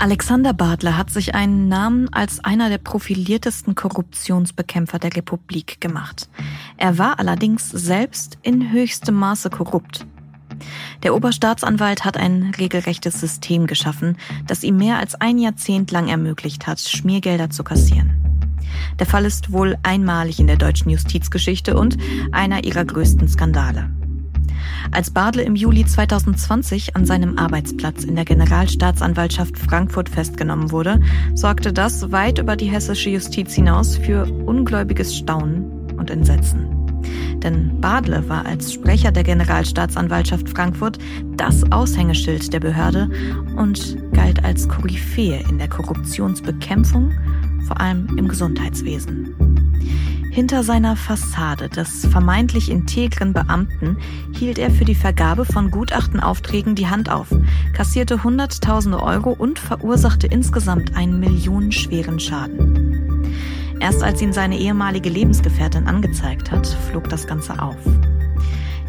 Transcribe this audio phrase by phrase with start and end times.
[0.00, 6.28] Alexander Bartler hat sich einen Namen als einer der profiliertesten Korruptionsbekämpfer der Republik gemacht.
[6.76, 10.06] Er war allerdings selbst in höchstem Maße korrupt.
[11.02, 14.16] Der Oberstaatsanwalt hat ein regelrechtes System geschaffen,
[14.46, 18.12] das ihm mehr als ein Jahrzehnt lang ermöglicht hat, Schmiergelder zu kassieren.
[19.00, 21.96] Der Fall ist wohl einmalig in der deutschen Justizgeschichte und
[22.30, 23.90] einer ihrer größten Skandale.
[24.90, 31.00] Als Badle im Juli 2020 an seinem Arbeitsplatz in der Generalstaatsanwaltschaft Frankfurt festgenommen wurde,
[31.34, 36.78] sorgte das weit über die hessische Justiz hinaus für ungläubiges Staunen und Entsetzen.
[37.42, 40.98] Denn Badle war als Sprecher der Generalstaatsanwaltschaft Frankfurt
[41.36, 43.08] das Aushängeschild der Behörde
[43.56, 47.12] und galt als Koryphäe in der Korruptionsbekämpfung,
[47.66, 49.34] vor allem im Gesundheitswesen.
[50.30, 53.96] Hinter seiner Fassade des vermeintlich integren Beamten
[54.32, 57.28] hielt er für die Vergabe von Gutachtenaufträgen die Hand auf,
[57.72, 63.34] kassierte Hunderttausende Euro und verursachte insgesamt einen millionenschweren Schaden.
[63.80, 67.76] Erst als ihn seine ehemalige Lebensgefährtin angezeigt hat, flog das Ganze auf.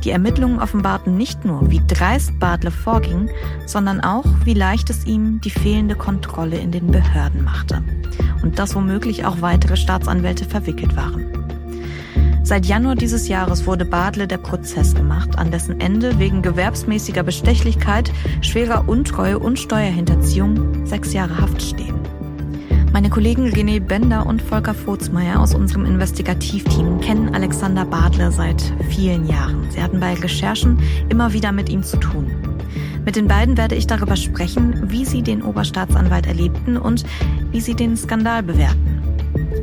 [0.03, 3.29] Die Ermittlungen offenbarten nicht nur, wie dreist Bartle vorging,
[3.65, 7.83] sondern auch, wie leicht es ihm die fehlende Kontrolle in den Behörden machte.
[8.41, 11.38] Und dass womöglich auch weitere Staatsanwälte verwickelt waren.
[12.49, 18.11] Seit Januar dieses Jahres wurde Badle der Prozess gemacht, an dessen Ende wegen gewerbsmäßiger Bestechlichkeit,
[18.41, 21.93] schwerer Untreue und Steuerhinterziehung sechs Jahre Haft stehen.
[22.91, 29.27] Meine Kollegen René Bender und Volker Vogtsmeier aus unserem Investigativteam kennen Alexander Badle seit vielen
[29.27, 29.69] Jahren.
[29.69, 32.31] Sie hatten bei Recherchen immer wieder mit ihm zu tun.
[33.05, 37.05] Mit den beiden werde ich darüber sprechen, wie sie den Oberstaatsanwalt erlebten und
[37.51, 38.98] wie sie den Skandal bewerten.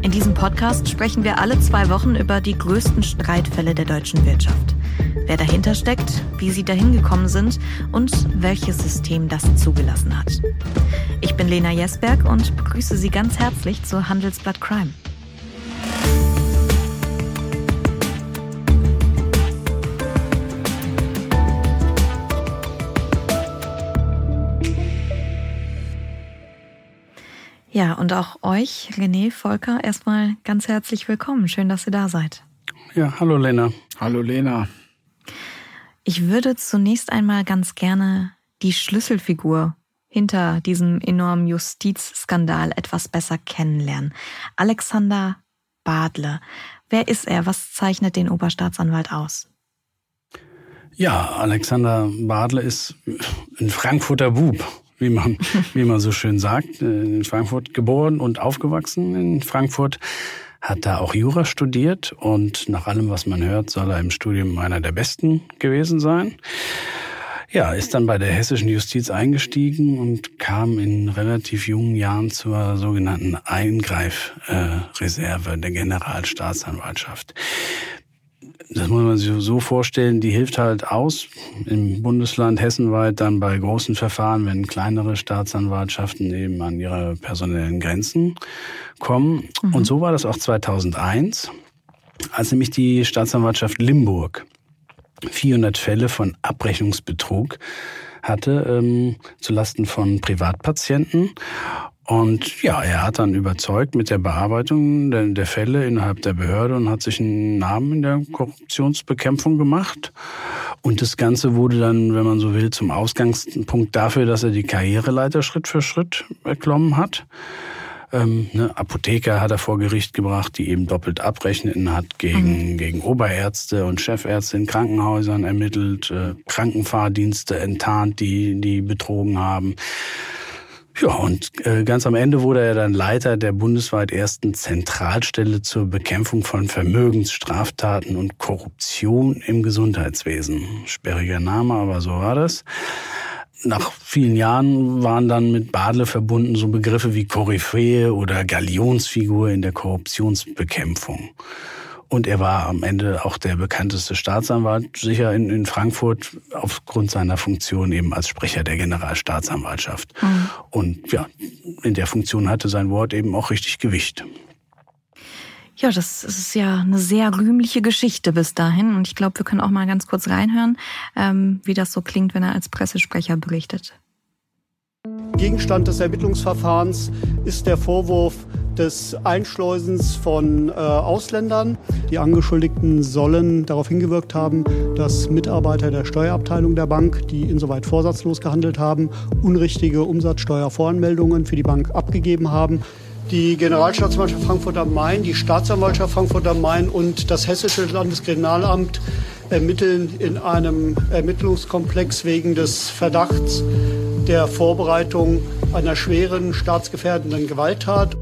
[0.07, 4.77] In diesem Podcast sprechen wir alle zwei Wochen über die größten Streitfälle der deutschen Wirtschaft.
[5.27, 7.59] Wer dahinter steckt, wie sie dahin gekommen sind
[7.91, 10.41] und welches System das zugelassen hat.
[11.23, 14.93] Ich bin Lena Jesberg und begrüße Sie ganz herzlich zu Handelsblatt Crime.
[27.77, 31.47] Ja, und auch euch, René, Volker, erstmal ganz herzlich willkommen.
[31.47, 32.43] Schön, dass ihr da seid.
[32.95, 33.71] Ja, hallo Lena.
[34.01, 34.67] Hallo Lena.
[36.03, 38.33] Ich würde zunächst einmal ganz gerne
[38.63, 39.77] die Schlüsselfigur
[40.09, 44.15] hinter diesem enormen Justizskandal etwas besser kennenlernen.
[44.57, 45.37] Alexander
[45.85, 46.41] Badle.
[46.89, 47.45] Wer ist er?
[47.45, 49.51] Was zeichnet den Oberstaatsanwalt aus?
[50.95, 52.95] Ja, Alexander Badle ist
[53.61, 54.65] ein Frankfurter Bub
[54.99, 55.37] wie man,
[55.75, 59.99] wie man so schön sagt, äh, in Frankfurt geboren und aufgewachsen in Frankfurt,
[60.61, 64.59] hat da auch Jura studiert und nach allem, was man hört, soll er im Studium
[64.59, 66.37] einer der Besten gewesen sein.
[67.49, 72.77] Ja, ist dann bei der hessischen Justiz eingestiegen und kam in relativ jungen Jahren zur
[72.77, 77.35] sogenannten Eingreifreserve der Generalstaatsanwaltschaft
[78.71, 81.29] das muss man sich so vorstellen, die hilft halt aus
[81.67, 88.35] im Bundesland hessenweit dann bei großen Verfahren, wenn kleinere Staatsanwaltschaften eben an ihre personellen Grenzen
[88.99, 89.49] kommen.
[89.63, 89.75] Mhm.
[89.75, 91.51] Und so war das auch 2001,
[92.33, 94.47] als nämlich die Staatsanwaltschaft Limburg
[95.31, 97.59] 400 Fälle von Abrechnungsbetrug
[98.23, 101.31] hatte ähm, zulasten von Privatpatienten
[102.07, 106.77] und ja, er hat dann überzeugt mit der Bearbeitung der, der, Fälle innerhalb der Behörde
[106.77, 110.13] und hat sich einen Namen in der Korruptionsbekämpfung gemacht.
[110.83, 114.63] Und das Ganze wurde dann, wenn man so will, zum Ausgangspunkt dafür, dass er die
[114.63, 117.27] Karriereleiter Schritt für Schritt erklommen hat.
[118.13, 122.79] Ähm, ne, Apotheker hat er vor Gericht gebracht, die eben doppelt abrechnen hat, gegen, mhm.
[122.79, 129.75] gegen Oberärzte und Chefärzte in Krankenhäusern ermittelt, äh, Krankenfahrdienste enttarnt, die, die betrogen haben.
[130.99, 135.87] Ja, und äh, ganz am Ende wurde er dann Leiter der bundesweit ersten Zentralstelle zur
[135.87, 140.63] Bekämpfung von Vermögensstraftaten und Korruption im Gesundheitswesen.
[140.87, 142.65] Sperriger Name, aber so war das.
[143.63, 149.61] Nach vielen Jahren waren dann mit Badle verbunden so Begriffe wie Koryphäe oder Galionsfigur in
[149.61, 151.31] der Korruptionsbekämpfung.
[152.09, 157.37] Und er war am Ende auch der bekannteste Staatsanwalt, sicher in, in Frankfurt, aufgrund seiner
[157.37, 160.15] Funktion eben als Sprecher der Generalstaatsanwaltschaft.
[160.23, 160.51] Mhm.
[160.71, 161.27] Und ja,
[161.83, 164.25] in der Funktion hatte sein Wort eben auch richtig Gewicht.
[165.79, 168.95] Ja, das ist ja eine sehr rühmliche Geschichte bis dahin.
[168.95, 170.79] Und ich glaube, wir können auch mal ganz kurz reinhören,
[171.17, 173.93] ähm, wie das so klingt, wenn er als Pressesprecher berichtet.
[175.37, 177.11] Gegenstand des Ermittlungsverfahrens
[177.45, 178.35] ist der Vorwurf
[178.79, 181.79] des Einschleusens von äh, Ausländern.
[182.11, 184.65] Die Angeschuldigten sollen darauf hingewirkt haben,
[184.97, 189.11] dass Mitarbeiter der Steuerabteilung der Bank, die insoweit vorsatzlos gehandelt haben,
[189.43, 192.83] unrichtige Umsatzsteuervoranmeldungen für die Bank abgegeben haben.
[193.31, 199.01] Die Generalstaatsanwaltschaft Frankfurt am Main, die Staatsanwaltschaft Frankfurt am Main und das Hessische Landeskriminalamt
[199.51, 203.65] ermitteln in einem Ermittlungskomplex wegen des Verdachts
[204.29, 205.41] der Vorbereitung
[205.73, 208.17] einer schweren staatsgefährdenden Gewalttat.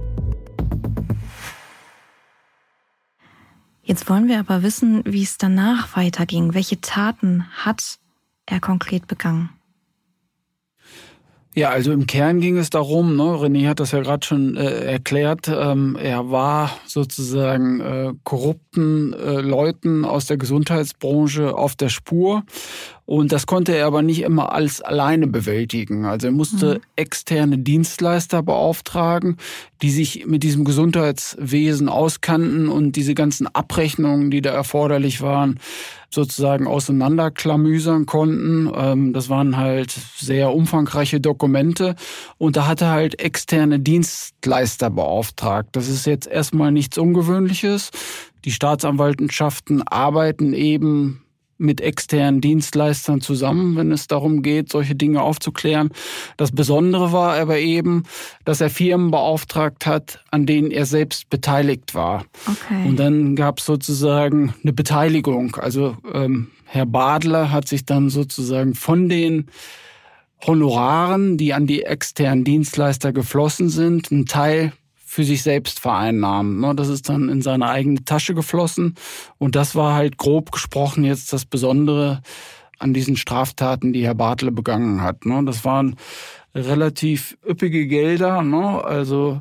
[3.86, 6.54] Jetzt wollen wir aber wissen, wie es danach weiterging.
[6.54, 7.98] Welche Taten hat
[8.46, 9.50] er konkret begangen?
[11.56, 14.86] Ja, also im Kern ging es darum, ne, René hat das ja gerade schon äh,
[14.86, 22.42] erklärt, ähm, er war sozusagen äh, korrupten äh, Leuten aus der Gesundheitsbranche auf der Spur
[23.06, 26.06] und das konnte er aber nicht immer alles alleine bewältigen.
[26.06, 26.80] Also er musste mhm.
[26.96, 29.36] externe Dienstleister beauftragen,
[29.82, 35.60] die sich mit diesem Gesundheitswesen auskannten und diese ganzen Abrechnungen, die da erforderlich waren,
[36.14, 38.70] sozusagen auseinanderklamüsern konnten.
[38.74, 41.96] Ähm, das waren halt sehr umfangreiche Dokumente
[42.38, 45.70] und da hat er halt externe Dienstleister beauftragt.
[45.72, 47.90] Das ist jetzt erstmal nichts Ungewöhnliches.
[48.44, 51.23] Die Staatsanwaltschaften arbeiten eben
[51.58, 55.90] mit externen Dienstleistern zusammen, wenn es darum geht, solche Dinge aufzuklären.
[56.36, 58.04] Das Besondere war aber eben,
[58.44, 62.24] dass er Firmen beauftragt hat, an denen er selbst beteiligt war.
[62.46, 62.88] Okay.
[62.88, 65.56] Und dann gab es sozusagen eine Beteiligung.
[65.56, 69.46] Also ähm, Herr Badler hat sich dann sozusagen von den
[70.46, 74.72] Honoraren, die an die externen Dienstleister geflossen sind, einen Teil
[75.14, 76.58] für sich selbst vereinnahmen.
[76.58, 76.74] Ne?
[76.74, 78.96] Das ist dann in seine eigene Tasche geflossen.
[79.38, 82.20] Und das war halt grob gesprochen jetzt das Besondere
[82.80, 85.24] an diesen Straftaten, die Herr Bartle begangen hat.
[85.24, 85.44] Ne?
[85.44, 85.94] Das waren
[86.52, 88.42] relativ üppige Gelder.
[88.42, 88.82] Ne?
[88.82, 89.40] Also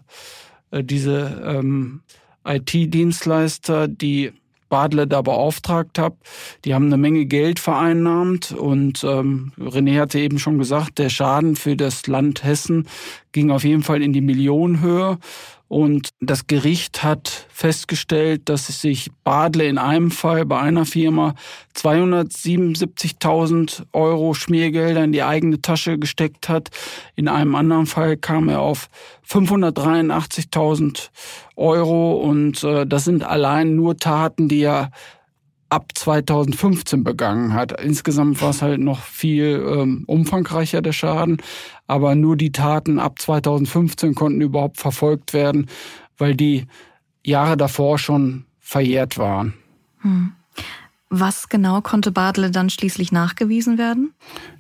[0.70, 2.02] äh, diese ähm,
[2.46, 4.32] IT-Dienstleister, die
[4.74, 6.16] Badle da beauftragt habe.
[6.66, 11.56] Die haben eine Menge Geld vereinnahmt und ähm, René hatte eben schon gesagt, der Schaden
[11.56, 12.88] für das Land Hessen
[13.34, 15.20] ging auf jeden Fall in die Millionenhöhe
[15.74, 21.34] und das Gericht hat festgestellt, dass sich Badle in einem Fall bei einer Firma
[21.76, 26.70] 277.000 Euro Schmiergelder in die eigene Tasche gesteckt hat.
[27.16, 28.88] In einem anderen Fall kam er auf
[29.28, 31.10] 583.000
[31.56, 32.18] Euro.
[32.18, 34.92] Und äh, das sind allein nur Taten, die er
[35.74, 37.82] ab 2015 begangen hat.
[37.82, 41.38] Insgesamt war es halt noch viel ähm, umfangreicher der Schaden,
[41.88, 45.68] aber nur die Taten ab 2015 konnten überhaupt verfolgt werden,
[46.16, 46.68] weil die
[47.26, 49.56] Jahre davor schon verjährt waren.
[50.02, 50.34] Hm.
[51.10, 54.14] Was genau konnte Badle dann schließlich nachgewiesen werden?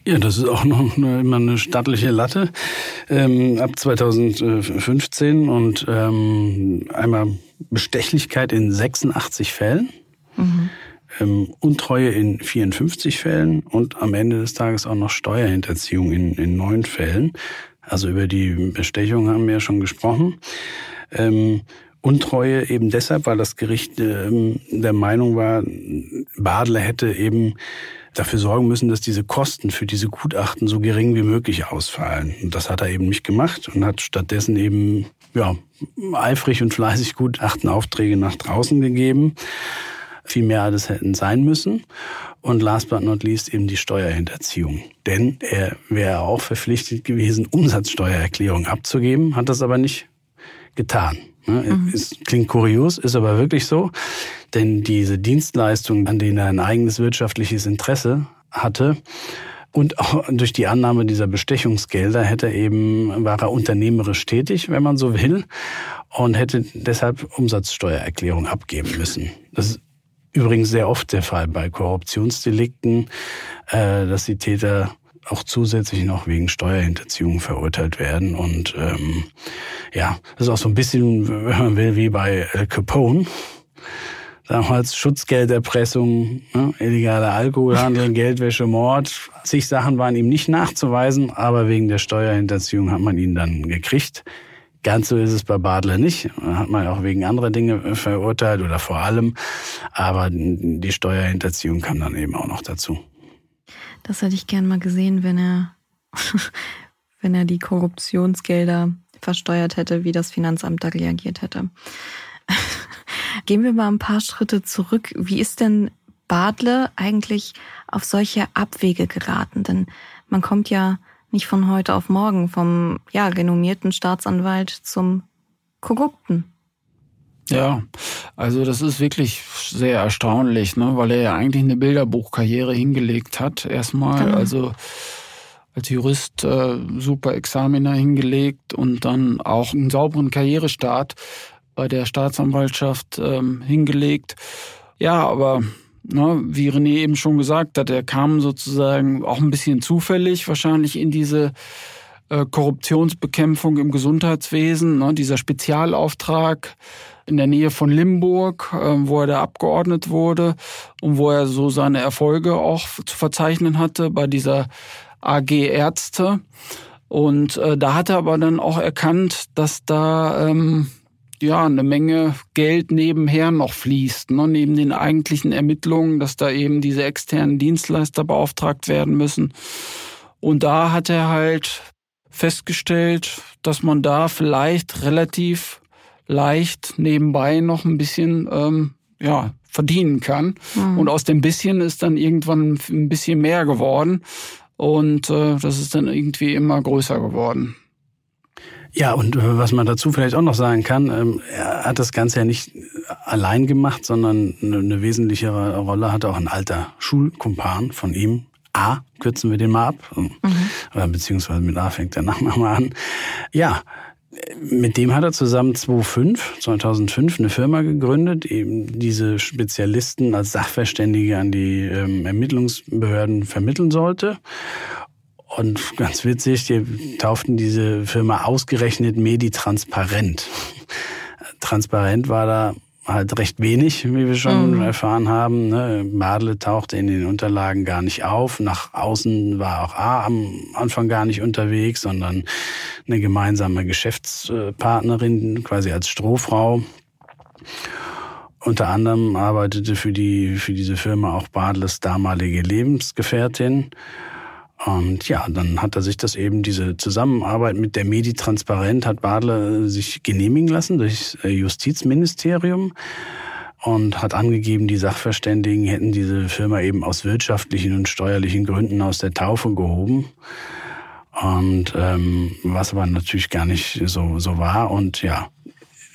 [0.06, 2.52] Ja, das ist auch noch eine, immer eine stattliche Latte.
[3.08, 7.38] Ähm, ab 2015 und ähm, einmal
[7.70, 9.90] Bestechlichkeit in 86 Fällen.
[10.38, 10.72] Mhm
[11.20, 16.56] ähm, Untreue in 54 Fällen und am Ende des Tages auch noch Steuerhinterziehung in, in
[16.56, 17.34] neun Fällen.
[17.82, 20.40] Also über die Bestechung haben wir ja schon gesprochen.
[21.12, 21.62] Ähm,
[22.02, 25.64] Untreue eben deshalb, weil das Gericht ähm, der Meinung war,
[26.38, 27.54] Badler hätte eben
[28.14, 32.36] dafür sorgen müssen, dass diese Kosten für diese Gutachten so gering wie möglich ausfallen.
[32.44, 35.56] Und das hat er eben nicht gemacht und hat stattdessen eben ja,
[36.14, 39.36] eifrig und fleißig Gutachtenaufträge nach draußen gegeben
[40.24, 41.84] viel mehr als hätten sein müssen.
[42.42, 44.82] Und last but not least eben die Steuerhinterziehung.
[45.06, 50.10] Denn er wäre auch verpflichtet gewesen, Umsatzsteuererklärung abzugeben, hat das aber nicht
[50.76, 51.18] getan.
[51.46, 51.64] Ne?
[51.64, 51.94] Mhm.
[52.26, 53.92] Klingt kurios, ist aber wirklich so.
[54.54, 58.98] Denn diese Dienstleistungen, an denen er ein eigenes wirtschaftliches Interesse hatte,
[59.74, 64.84] und auch durch die Annahme dieser Bestechungsgelder hätte er eben, war er unternehmerisch tätig, wenn
[64.84, 65.46] man so will,
[66.10, 69.32] und hätte deshalb Umsatzsteuererklärung abgeben müssen.
[69.52, 69.80] Das
[70.34, 73.10] übrigens sehr oft der Fall bei Korruptionsdelikten,
[73.70, 74.96] äh, dass die Täter
[75.30, 78.36] auch zusätzlich noch wegen Steuerhinterziehung verurteilt werden.
[78.36, 79.24] Und ähm,
[79.94, 83.26] ja, das ist auch so ein bisschen, wenn man will, wie bei Al Capone.
[84.48, 89.30] Damals Schutzgelderpressung, ne, illegaler Alkoholhandel, Geldwäsche, Mord.
[89.46, 94.26] Zig Sachen waren ihm nicht nachzuweisen, aber wegen der Steuerhinterziehung hat man ihn dann gekriegt.
[94.84, 96.30] Ganz so ist es bei Badler nicht.
[96.42, 99.36] Hat man auch wegen anderer Dinge verurteilt oder vor allem.
[99.94, 103.00] Aber die Steuerhinterziehung kam dann eben auch noch dazu.
[104.04, 105.76] Das hätte ich gern mal gesehen, wenn er,
[107.22, 111.70] wenn er die Korruptionsgelder versteuert hätte, wie das Finanzamt da reagiert hätte.
[113.46, 115.14] Gehen wir mal ein paar Schritte zurück.
[115.16, 115.92] Wie ist denn
[116.28, 117.54] Badle eigentlich
[117.88, 119.64] auf solche Abwege geraten?
[119.64, 119.88] Denn
[120.28, 121.00] man kommt ja
[121.34, 125.24] nicht von heute auf morgen vom ja, renommierten Staatsanwalt zum
[125.82, 126.46] Korrupten.
[127.50, 127.84] Ja,
[128.38, 130.96] also das ist wirklich sehr erstaunlich, ne?
[130.96, 133.66] weil er ja eigentlich eine Bilderbuchkarriere hingelegt hat.
[133.66, 134.38] Erstmal, genau.
[134.38, 134.72] also
[135.76, 141.16] als Jurist äh, super Examiner hingelegt und dann auch einen sauberen Karrierestart
[141.76, 144.36] bei der Staatsanwaltschaft ähm, hingelegt.
[145.00, 145.64] Ja, aber
[146.04, 151.00] ne, wie René eben schon gesagt hat, er kam sozusagen auch ein bisschen zufällig wahrscheinlich
[151.00, 151.54] in diese
[152.30, 156.76] äh, Korruptionsbekämpfung im Gesundheitswesen, ne, dieser Spezialauftrag
[157.26, 160.56] in der Nähe von Limburg, äh, wo er da abgeordnet wurde
[161.02, 164.68] und wo er so seine Erfolge auch zu verzeichnen hatte bei dieser
[165.22, 166.40] AG Ärzte.
[167.08, 170.90] Und äh, da hat er aber dann auch erkannt, dass da ähm,
[171.44, 176.82] ja eine Menge Geld nebenher noch fließt, ne, neben den eigentlichen Ermittlungen, dass da eben
[176.82, 179.54] diese externen Dienstleister beauftragt werden müssen.
[180.40, 181.82] Und da hat er halt
[182.30, 185.82] festgestellt, dass man da vielleicht relativ
[186.28, 190.56] leicht nebenbei noch ein bisschen ähm, ja, verdienen kann.
[190.76, 190.98] Mhm.
[190.98, 194.22] Und aus dem bisschen ist dann irgendwann ein bisschen mehr geworden.
[194.76, 197.76] Und äh, das ist dann irgendwie immer größer geworden.
[198.94, 202.12] Ja, und äh, was man dazu vielleicht auch noch sagen kann, ähm, er hat das
[202.12, 202.72] Ganze ja nicht
[203.26, 208.46] allein gemacht, sondern eine wesentlichere Rolle hatte auch ein alter Schulkumpan von ihm.
[208.74, 211.12] A, kürzen wir den mal ab, mhm.
[211.12, 212.90] beziehungsweise mit A fängt der Name mal an.
[213.54, 213.84] Ja,
[214.62, 221.38] mit dem hat er zusammen 2005, 2005 eine Firma gegründet, eben diese Spezialisten als Sachverständige
[221.38, 224.38] an die ähm, Ermittlungsbehörden vermitteln sollte.
[225.56, 230.48] Und ganz witzig, die tauften diese Firma ausgerechnet Medi-Transparent.
[231.60, 234.82] Transparent war da halt recht wenig, wie wir schon mhm.
[234.82, 235.70] erfahren haben.
[235.70, 236.06] Ne?
[236.12, 238.60] Madle tauchte in den Unterlagen gar nicht auf.
[238.60, 242.46] Nach außen war auch A am Anfang gar nicht unterwegs, sondern
[243.06, 246.82] eine gemeinsame Geschäftspartnerin, quasi als Strohfrau.
[248.60, 253.92] Unter anderem arbeitete für die für diese Firma auch Badles damalige Lebensgefährtin.
[254.86, 259.22] Und ja, dann hat er sich das eben, diese Zusammenarbeit mit der Medi Transparent, hat
[259.22, 262.94] Badler sich genehmigen lassen durch das Justizministerium
[263.82, 269.20] und hat angegeben, die Sachverständigen hätten diese Firma eben aus wirtschaftlichen und steuerlichen Gründen aus
[269.20, 270.26] der Taufe gehoben.
[271.42, 274.92] Und ähm, was aber natürlich gar nicht so, so war.
[274.92, 275.48] Und ja,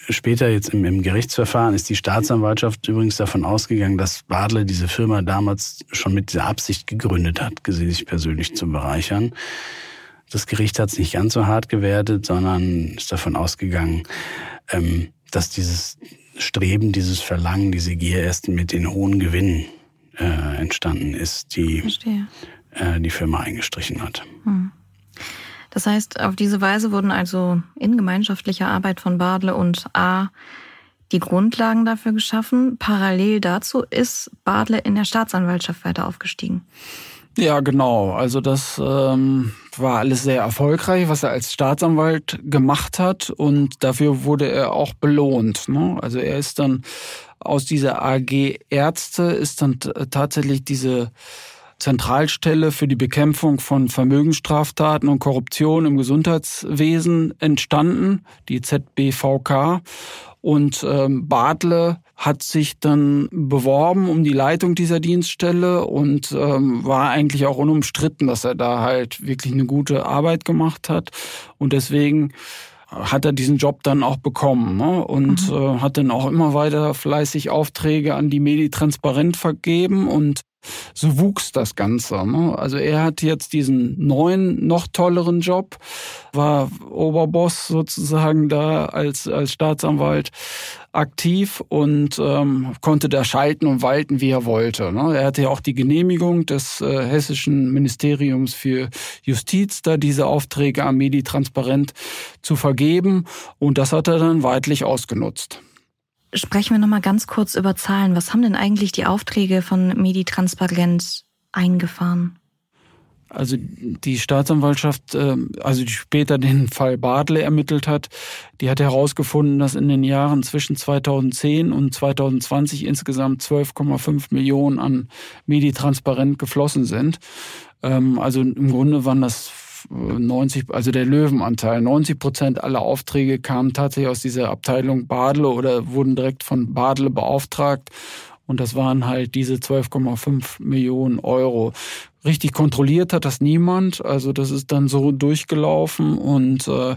[0.08, 5.22] später jetzt im, im Gerichtsverfahren ist die Staatsanwaltschaft übrigens davon ausgegangen, dass Badler diese Firma
[5.22, 9.32] damals schon mit dieser Absicht gegründet hat, sich persönlich zu bereichern.
[10.30, 14.02] Das Gericht hat es nicht ganz so hart gewertet, sondern ist davon ausgegangen,
[14.70, 15.98] ähm, dass dieses
[16.36, 19.66] Streben, dieses Verlangen, diese Gier erst mit den hohen Gewinnen
[20.16, 21.82] äh, entstanden ist, die
[22.72, 24.22] äh, die Firma eingestrichen hat.
[24.44, 24.72] Hm.
[25.70, 30.28] Das heißt, auf diese Weise wurden also in gemeinschaftlicher Arbeit von Badle und A
[31.12, 32.76] die Grundlagen dafür geschaffen.
[32.78, 36.62] Parallel dazu ist Badle in der Staatsanwaltschaft weiter aufgestiegen.
[37.36, 38.12] Ja, genau.
[38.12, 44.24] Also das ähm, war alles sehr erfolgreich, was er als Staatsanwalt gemacht hat und dafür
[44.24, 45.68] wurde er auch belohnt.
[45.68, 45.96] Ne?
[46.02, 46.82] Also er ist dann
[47.38, 49.78] aus dieser AG Ärzte ist dann
[50.10, 51.12] tatsächlich diese
[51.78, 59.80] Zentralstelle für die Bekämpfung von Vermögensstraftaten und Korruption im Gesundheitswesen entstanden, die ZBVK.
[60.40, 67.10] Und ähm, Bartle hat sich dann beworben um die Leitung dieser Dienststelle und ähm, war
[67.10, 71.10] eigentlich auch unumstritten, dass er da halt wirklich eine gute Arbeit gemacht hat.
[71.58, 72.32] Und deswegen
[72.88, 75.04] hat er diesen Job dann auch bekommen ne?
[75.04, 75.56] und mhm.
[75.56, 80.40] äh, hat dann auch immer weiter fleißig Aufträge an die Medi Transparent vergeben und
[80.94, 82.26] so wuchs das Ganze.
[82.26, 82.58] Ne?
[82.58, 85.76] Also er hat jetzt diesen neuen, noch tolleren Job,
[86.32, 90.30] war Oberboss sozusagen da als, als Staatsanwalt
[90.92, 94.92] aktiv und ähm, konnte da schalten und walten, wie er wollte.
[94.92, 95.16] Ne?
[95.16, 98.88] Er hatte ja auch die Genehmigung des äh, hessischen Ministeriums für
[99.22, 101.92] Justiz, da diese Aufträge am Medi transparent
[102.42, 103.24] zu vergeben
[103.58, 105.60] und das hat er dann weitlich ausgenutzt.
[106.34, 108.14] Sprechen wir noch mal ganz kurz über Zahlen.
[108.14, 112.38] Was haben denn eigentlich die Aufträge von Medi Transparent eingefahren?
[113.30, 118.08] Also die Staatsanwaltschaft, ähm, also die später den Fall Badle ermittelt hat,
[118.60, 125.08] die hat herausgefunden, dass in den Jahren zwischen 2010 und 2020 insgesamt 12,5 Millionen an
[125.44, 127.18] Medi Transparent geflossen sind.
[127.82, 129.50] Ähm, also im Grunde waren das
[129.90, 135.88] 90, also der Löwenanteil, 90 Prozent aller Aufträge kamen tatsächlich aus dieser Abteilung Badle oder
[135.88, 137.90] wurden direkt von Badle beauftragt.
[138.46, 141.72] Und das waren halt diese 12,5 Millionen Euro.
[142.24, 144.04] Richtig kontrolliert hat das niemand.
[144.04, 146.96] Also das ist dann so durchgelaufen und äh,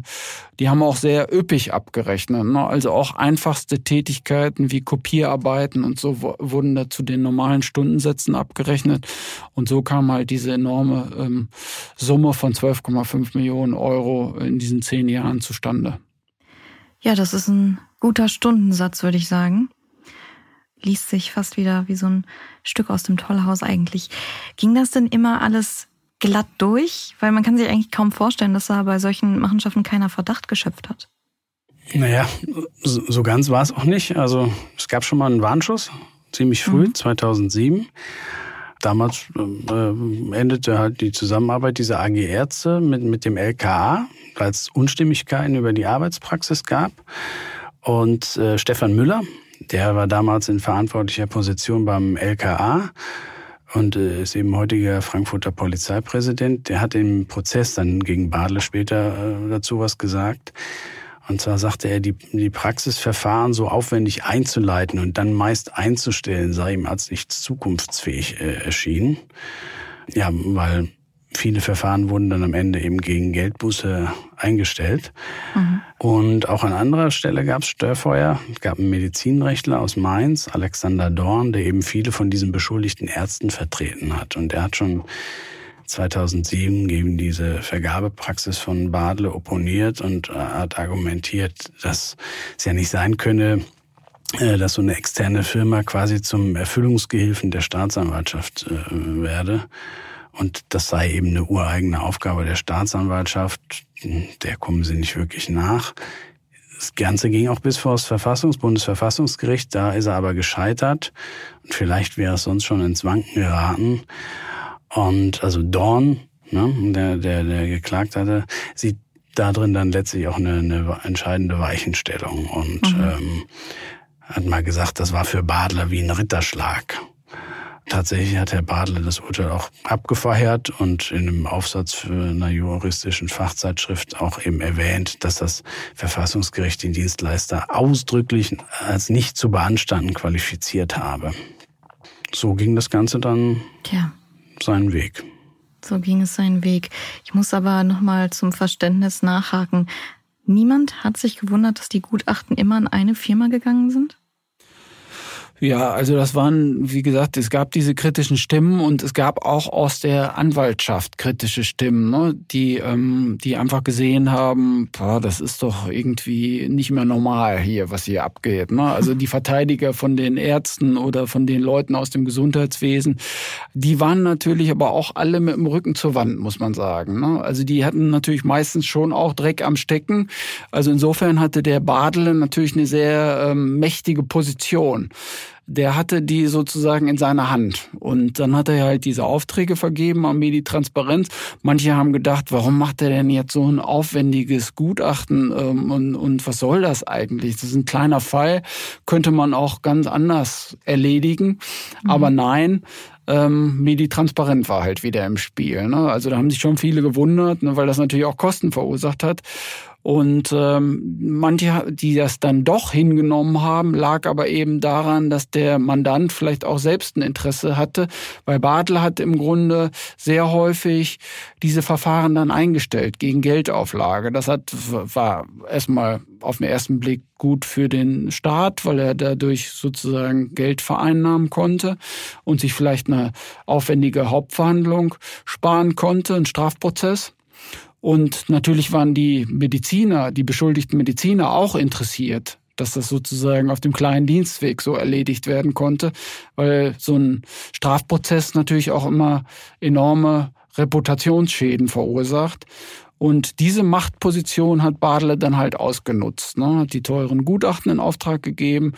[0.60, 2.44] die haben auch sehr üppig abgerechnet.
[2.44, 2.66] Ne?
[2.66, 9.06] Also auch einfachste Tätigkeiten wie Kopierarbeiten und so wurden da zu den normalen Stundensätzen abgerechnet.
[9.54, 11.50] Und so kam halt diese enorme ähm,
[11.96, 16.00] Summe von 12,5 Millionen Euro in diesen zehn Jahren zustande.
[17.00, 19.70] Ja, das ist ein guter Stundensatz, würde ich sagen
[20.82, 22.26] liest sich fast wieder wie so ein
[22.64, 24.10] Stück aus dem Tollhaus eigentlich.
[24.58, 25.88] Ging das denn immer alles
[26.20, 27.16] glatt durch?
[27.20, 30.90] Weil man kann sich eigentlich kaum vorstellen, dass da bei solchen Machenschaften keiner Verdacht geschöpft
[30.90, 31.10] hat.
[31.94, 32.28] Naja,
[32.84, 34.16] so ganz war es auch nicht.
[34.16, 35.92] Also es gab schon mal einen Warnschuss,
[36.32, 36.96] ziemlich früh, mhm.
[36.96, 37.88] 2007.
[38.82, 44.70] Damals äh, endete halt die Zusammenarbeit dieser AG Ärzte mit, mit dem LKA, weil es
[44.74, 46.92] Unstimmigkeiten über die Arbeitspraxis gab.
[47.82, 49.22] Und äh, Stefan Müller,
[49.70, 52.92] der war damals in verantwortlicher Position beim LKA
[53.74, 56.70] und äh, ist eben heutiger Frankfurter Polizeipräsident.
[56.70, 60.54] Der hat im Prozess dann gegen Badle später äh, dazu was gesagt.
[61.28, 66.74] Und zwar sagte er, die, die Praxisverfahren so aufwendig einzuleiten und dann meist einzustellen, sei
[66.74, 69.18] ihm als nicht zukunftsfähig äh, erschienen.
[70.14, 70.90] Ja, weil
[71.34, 75.14] viele Verfahren wurden dann am Ende eben gegen Geldbuße eingestellt.
[75.56, 75.82] Mhm.
[76.00, 78.40] Und auch an anderer Stelle gab es Störfeuer.
[78.52, 83.50] Es gab einen Medizinrechtler aus Mainz, Alexander Dorn, der eben viele von diesen beschuldigten Ärzten
[83.50, 84.36] vertreten hat.
[84.36, 85.04] Und er hat schon
[85.92, 92.16] 2007 gegen diese Vergabepraxis von Badle opponiert und äh, hat argumentiert, dass
[92.58, 93.62] es ja nicht sein könne,
[94.40, 99.66] äh, dass so eine externe Firma quasi zum Erfüllungsgehilfen der Staatsanwaltschaft äh, werde.
[100.32, 103.60] Und das sei eben eine ureigene Aufgabe der Staatsanwaltschaft.
[104.44, 105.94] Der kommen sie nicht wirklich nach.
[106.76, 109.76] Das Ganze ging auch bis vor das Verfassungs Bundesverfassungsgericht.
[109.76, 111.14] Da ist er aber gescheitert.
[111.64, 114.04] Und vielleicht wäre es sonst schon ins Wanken geraten.
[114.90, 118.98] Und also Dorn, ne, der, der, der geklagt hatte, sieht
[119.36, 123.04] da drin dann letztlich auch eine, eine entscheidende Weichenstellung und mhm.
[123.04, 123.46] ähm,
[124.22, 127.00] hat mal gesagt, das war für Badler wie ein Ritterschlag.
[127.92, 133.28] Tatsächlich hat Herr Badle das Urteil auch abgefeiert und in einem Aufsatz für einer juristischen
[133.28, 135.62] Fachzeitschrift auch eben erwähnt, dass das
[135.94, 141.34] Verfassungsgericht den Dienstleister ausdrücklich als nicht zu beanstanden qualifiziert habe.
[142.34, 144.14] So ging das Ganze dann Tja.
[144.64, 145.26] seinen Weg.
[145.84, 146.92] So ging es seinen Weg.
[147.26, 149.88] Ich muss aber nochmal zum Verständnis nachhaken.
[150.46, 154.18] Niemand hat sich gewundert, dass die Gutachten immer an eine Firma gegangen sind?
[155.64, 159.68] Ja, also das waren, wie gesagt, es gab diese kritischen Stimmen und es gab auch
[159.68, 165.62] aus der Anwaltschaft kritische Stimmen, ne, die, ähm, die einfach gesehen haben, boah, das ist
[165.62, 168.72] doch irgendwie nicht mehr normal hier, was hier abgeht.
[168.72, 168.82] Ne?
[168.82, 173.18] Also die Verteidiger von den Ärzten oder von den Leuten aus dem Gesundheitswesen,
[173.76, 177.20] die waren natürlich aber auch alle mit dem Rücken zur Wand, muss man sagen.
[177.20, 177.40] Ne?
[177.40, 180.32] Also die hatten natürlich meistens schon auch Dreck am Stecken.
[180.72, 185.10] Also insofern hatte der Badele natürlich eine sehr ähm, mächtige Position
[185.66, 187.90] der hatte die sozusagen in seiner Hand.
[188.00, 191.30] Und dann hat er halt diese Aufträge vergeben an Meditransparenz.
[191.62, 196.46] Manche haben gedacht, warum macht er denn jetzt so ein aufwendiges Gutachten ähm, und, und
[196.48, 197.56] was soll das eigentlich?
[197.56, 198.64] Das ist ein kleiner Fall,
[199.06, 201.60] könnte man auch ganz anders erledigen.
[202.04, 202.10] Mhm.
[202.10, 202.84] Aber nein,
[203.28, 205.88] ähm, Medi-Transparent war halt wieder im Spiel.
[205.88, 206.12] Ne?
[206.12, 209.42] Also da haben sich schon viele gewundert, ne, weil das natürlich auch Kosten verursacht hat.
[210.04, 215.78] Und ähm, manche, die das dann doch hingenommen haben, lag aber eben daran, dass der
[215.78, 218.08] Mandant vielleicht auch selbst ein Interesse hatte,
[218.46, 221.20] weil Bartel hat im Grunde sehr häufig
[221.62, 224.32] diese Verfahren dann eingestellt gegen Geldauflage.
[224.32, 229.70] Das hat, war erstmal auf den ersten Blick gut für den Staat, weil er dadurch
[229.70, 231.98] sozusagen Geld vereinnahmen konnte
[232.44, 233.32] und sich vielleicht eine
[233.66, 237.34] aufwendige Hauptverhandlung sparen konnte, einen Strafprozess.
[238.02, 243.94] Und natürlich waren die Mediziner, die beschuldigten Mediziner auch interessiert, dass das sozusagen auf dem
[243.94, 246.12] kleinen Dienstweg so erledigt werden konnte,
[246.56, 249.44] weil so ein Strafprozess natürlich auch immer
[249.80, 252.66] enorme Reputationsschäden verursacht.
[253.20, 256.80] Und diese Machtposition hat Badle dann halt ausgenutzt, ne?
[256.80, 258.94] hat die teuren Gutachten in Auftrag gegeben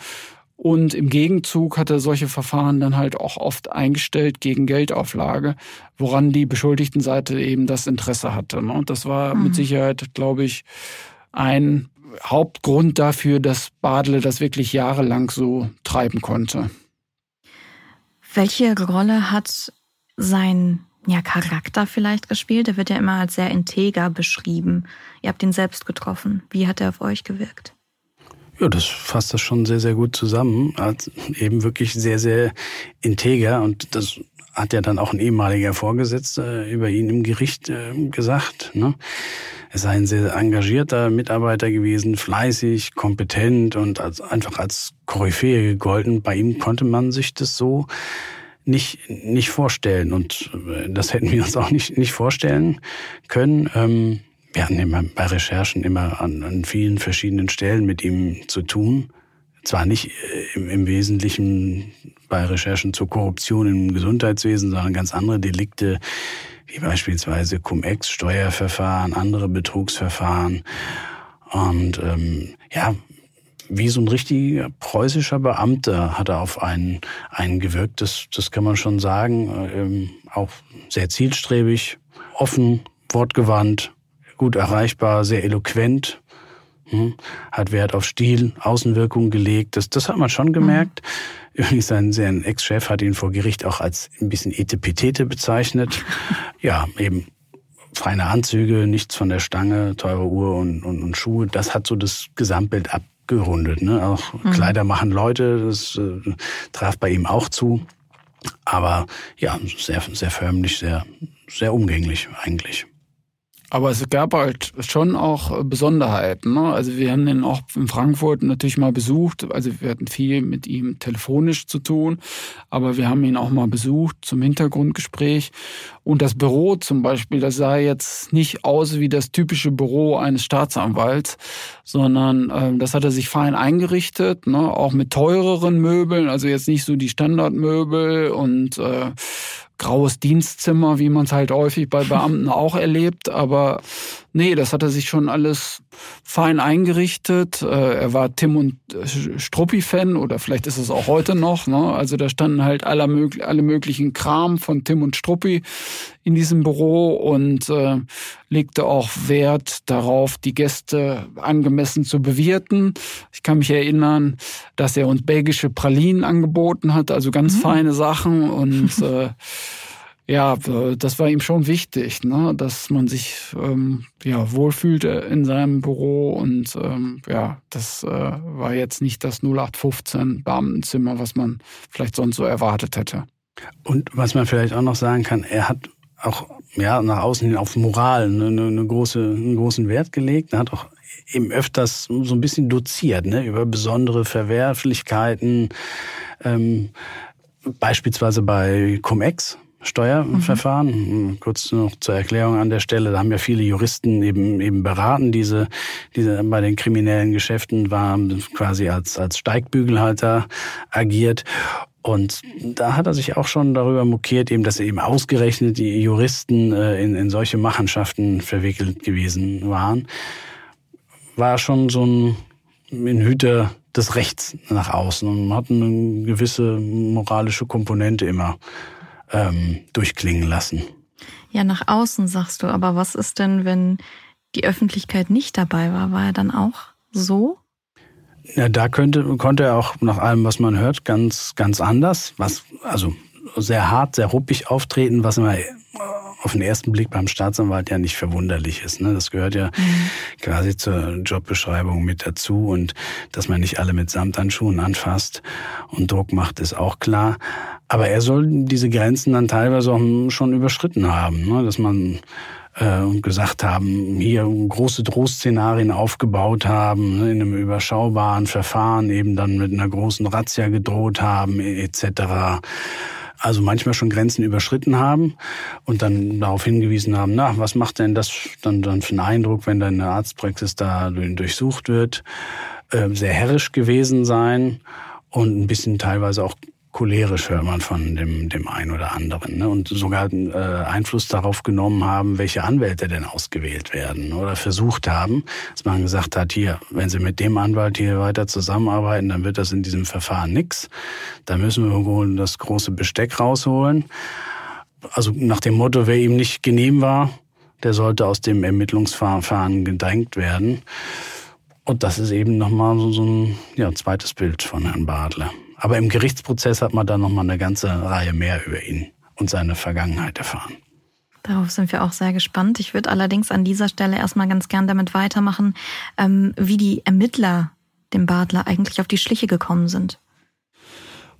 [0.56, 5.56] und im Gegenzug hat er solche Verfahren dann halt auch oft eingestellt gegen Geldauflage,
[5.96, 8.62] woran die Beschuldigtenseite eben das Interesse hatte.
[8.62, 8.72] Ne?
[8.72, 9.44] Und das war mhm.
[9.44, 10.64] mit Sicherheit, glaube ich,
[11.32, 11.90] ein
[12.22, 16.70] Hauptgrund dafür, dass Badle das wirklich jahrelang so treiben konnte.
[18.32, 19.72] Welche Rolle hat
[20.16, 22.68] sein ja, Charakter vielleicht gespielt?
[22.68, 24.84] Er wird ja immer als sehr integer beschrieben.
[25.22, 26.42] Ihr habt ihn selbst getroffen.
[26.50, 27.74] Wie hat er auf euch gewirkt?
[28.60, 30.74] Ja, das fasst das schon sehr, sehr gut zusammen.
[30.76, 32.52] Als eben wirklich sehr, sehr
[33.00, 34.20] integer und das
[34.52, 38.70] hat ja dann auch ein ehemaliger Vorgesetzter über ihn im Gericht äh, gesagt.
[38.74, 38.94] Ne?
[39.70, 46.22] Er sei ein sehr engagierter Mitarbeiter gewesen, fleißig, kompetent und als, einfach als Koryphäe gegolten.
[46.22, 47.88] Bei ihm konnte man sich das so
[48.64, 50.12] nicht, nicht vorstellen.
[50.12, 52.80] Und äh, das hätten wir uns auch nicht, nicht vorstellen
[53.26, 53.68] können.
[53.74, 54.20] Ähm,
[54.54, 59.10] wir hatten immer bei Recherchen immer an, an vielen verschiedenen Stellen mit ihm zu tun.
[59.64, 61.92] Zwar nicht äh, im, im Wesentlichen
[62.28, 65.98] bei Recherchen zur Korruption im Gesundheitswesen, sondern ganz andere Delikte,
[66.66, 70.62] wie beispielsweise Cum-Ex, Steuerverfahren, andere Betrugsverfahren.
[71.50, 72.94] Und ähm, ja,
[73.68, 78.00] wie so ein richtiger preußischer Beamter hat er auf einen, einen gewirkt.
[78.00, 79.70] Das, das kann man schon sagen.
[79.74, 80.50] Ähm, auch
[80.88, 81.98] sehr zielstrebig,
[82.34, 83.92] offen, wortgewandt,
[84.36, 86.20] gut erreichbar, sehr eloquent.
[86.86, 87.14] Hm,
[87.50, 89.76] hat Wert auf Stil, Außenwirkung gelegt.
[89.76, 91.00] Das, das hat man schon gemerkt.
[91.02, 91.62] Mhm.
[91.62, 96.04] Übrigens, sein, sein Ex-Chef hat ihn vor Gericht auch als ein bisschen Etepetete bezeichnet.
[96.60, 97.26] ja, eben
[97.94, 101.46] feine Anzüge, nichts von der Stange, teure Uhr und, und, und Schuhe.
[101.46, 103.80] Das hat so das Gesamtbild abgerundet.
[103.80, 104.04] Ne?
[104.04, 104.50] Auch mhm.
[104.50, 106.34] Kleider machen Leute, das äh,
[106.72, 107.86] traf bei ihm auch zu.
[108.64, 109.06] Aber
[109.38, 111.06] ja, sehr, sehr förmlich, sehr,
[111.48, 112.86] sehr umgänglich eigentlich.
[113.74, 116.54] Aber es gab halt schon auch Besonderheiten.
[116.54, 116.72] Ne?
[116.72, 119.52] Also wir haben den auch in Frankfurt natürlich mal besucht.
[119.52, 122.20] Also wir hatten viel mit ihm telefonisch zu tun,
[122.70, 125.50] aber wir haben ihn auch mal besucht zum Hintergrundgespräch.
[126.04, 130.44] Und das Büro zum Beispiel, das sah jetzt nicht aus wie das typische Büro eines
[130.44, 131.36] Staatsanwalts,
[131.82, 134.70] sondern äh, das hat er sich fein eingerichtet, ne?
[134.70, 139.10] auch mit teureren Möbeln, also jetzt nicht so die Standardmöbel und äh,
[139.78, 143.28] graues Dienstzimmer, wie man es halt häufig bei Beamten auch erlebt.
[143.28, 143.80] Aber
[144.32, 145.82] nee, das hat er sich schon alles
[146.22, 147.62] fein eingerichtet.
[147.62, 151.66] Äh, er war Tim und äh, Struppi-Fan oder vielleicht ist es auch heute noch.
[151.66, 151.92] Ne?
[151.92, 155.62] Also da standen halt alle, alle möglichen Kram von Tim und Struppi
[156.22, 158.00] in diesem Büro und äh,
[158.54, 162.94] legte auch Wert darauf, die Gäste angemessen zu bewirten.
[163.32, 164.36] Ich kann mich erinnern,
[164.76, 167.60] dass er uns belgische Pralinen angeboten hat, also ganz mhm.
[167.60, 169.30] feine Sachen und äh,
[170.26, 170.56] ja,
[170.96, 172.54] das war ihm schon wichtig, ne?
[172.56, 178.72] dass man sich ähm, ja, wohlfühlte in seinem Büro und ähm, ja, das äh, war
[178.72, 181.58] jetzt nicht das 0815 Beamtenzimmer, was man
[181.90, 183.24] vielleicht sonst so erwartet hätte.
[183.84, 185.90] Und was man vielleicht auch noch sagen kann, er hat
[186.24, 190.52] auch ja, nach außen hin auf Moral eine, eine große, einen großen Wert gelegt.
[190.52, 190.86] Er hat auch
[191.32, 195.68] eben öfters so ein bisschen doziert ne, über besondere Verwerflichkeiten.
[196.42, 196.90] Ähm,
[197.80, 200.86] beispielsweise bei Cum-Ex, Steuerverfahren.
[200.86, 201.40] Mhm.
[201.40, 203.12] Kurz noch zur Erklärung an der Stelle.
[203.12, 205.68] Da haben ja viele Juristen eben, eben beraten, diese,
[206.16, 210.46] diese bei den kriminellen Geschäften waren quasi als, als Steigbügelhalter
[210.90, 211.44] agiert.
[212.06, 216.70] Und da hat er sich auch schon darüber mokiert, eben, dass eben ausgerechnet die Juristen
[216.72, 220.06] äh, in, in solche Machenschaften verwickelt gewesen waren.
[221.36, 222.36] War schon so ein,
[222.92, 228.58] ein Hüter des Rechts nach außen und hat eine gewisse moralische Komponente immer
[229.32, 230.82] ähm, durchklingen lassen.
[231.52, 233.96] Ja, nach außen sagst du, aber was ist denn, wenn
[234.54, 236.12] die Öffentlichkeit nicht dabei war?
[236.12, 237.56] War er dann auch so?
[238.54, 242.64] Ja, da könnte, konnte er auch nach allem, was man hört, ganz, ganz anders, was,
[242.82, 243.14] also
[243.56, 245.56] sehr hart, sehr ruppig auftreten, was immer
[246.44, 249.00] auf den ersten Blick beim Staatsanwalt ja nicht verwunderlich ist.
[249.00, 249.14] Ne?
[249.14, 250.10] Das gehört ja mhm.
[250.42, 252.92] quasi zur Jobbeschreibung mit dazu und
[253.32, 255.42] dass man nicht alle mit Samthandschuhen anfasst
[255.88, 257.38] und Druck macht, ist auch klar.
[257.88, 261.64] Aber er soll diese Grenzen dann teilweise auch schon überschritten haben, ne?
[261.64, 262.20] dass man
[262.76, 269.58] äh, gesagt haben, hier große Drohszenarien aufgebaut haben, ne, in einem überschaubaren Verfahren eben dann
[269.58, 272.60] mit einer großen Razzia gedroht haben, etc
[273.44, 275.36] also manchmal schon Grenzen überschritten haben
[275.84, 278.32] und dann darauf hingewiesen haben, na, was macht denn das
[278.62, 282.24] dann, dann für einen Eindruck, wenn deine Arztpraxis da durchsucht wird,
[282.90, 284.80] äh, sehr herrisch gewesen sein
[285.28, 286.54] und ein bisschen teilweise auch
[286.94, 289.58] cholerisch hört man von dem, dem einen oder anderen.
[289.58, 289.68] Ne?
[289.68, 295.44] Und sogar äh, Einfluss darauf genommen haben, welche Anwälte denn ausgewählt werden oder versucht haben,
[295.72, 299.58] dass man gesagt hat, hier, wenn Sie mit dem Anwalt hier weiter zusammenarbeiten, dann wird
[299.58, 300.88] das in diesem Verfahren nix.
[301.46, 304.04] Da müssen wir wohl das große Besteck rausholen.
[305.10, 307.28] Also nach dem Motto, wer ihm nicht genehm war,
[307.82, 310.82] der sollte aus dem Ermittlungsverfahren gedrängt werden.
[311.84, 315.50] Und das ist eben nochmal so, so ein ja, zweites Bild von Herrn Badler.
[315.84, 319.74] Aber im Gerichtsprozess hat man dann nochmal eine ganze Reihe mehr über ihn und seine
[319.74, 320.78] Vergangenheit erfahren.
[321.42, 322.80] Darauf sind wir auch sehr gespannt.
[322.80, 325.74] Ich würde allerdings an dieser Stelle erstmal ganz gern damit weitermachen,
[326.16, 327.72] ähm, wie die Ermittler
[328.14, 330.18] dem Badler eigentlich auf die Schliche gekommen sind.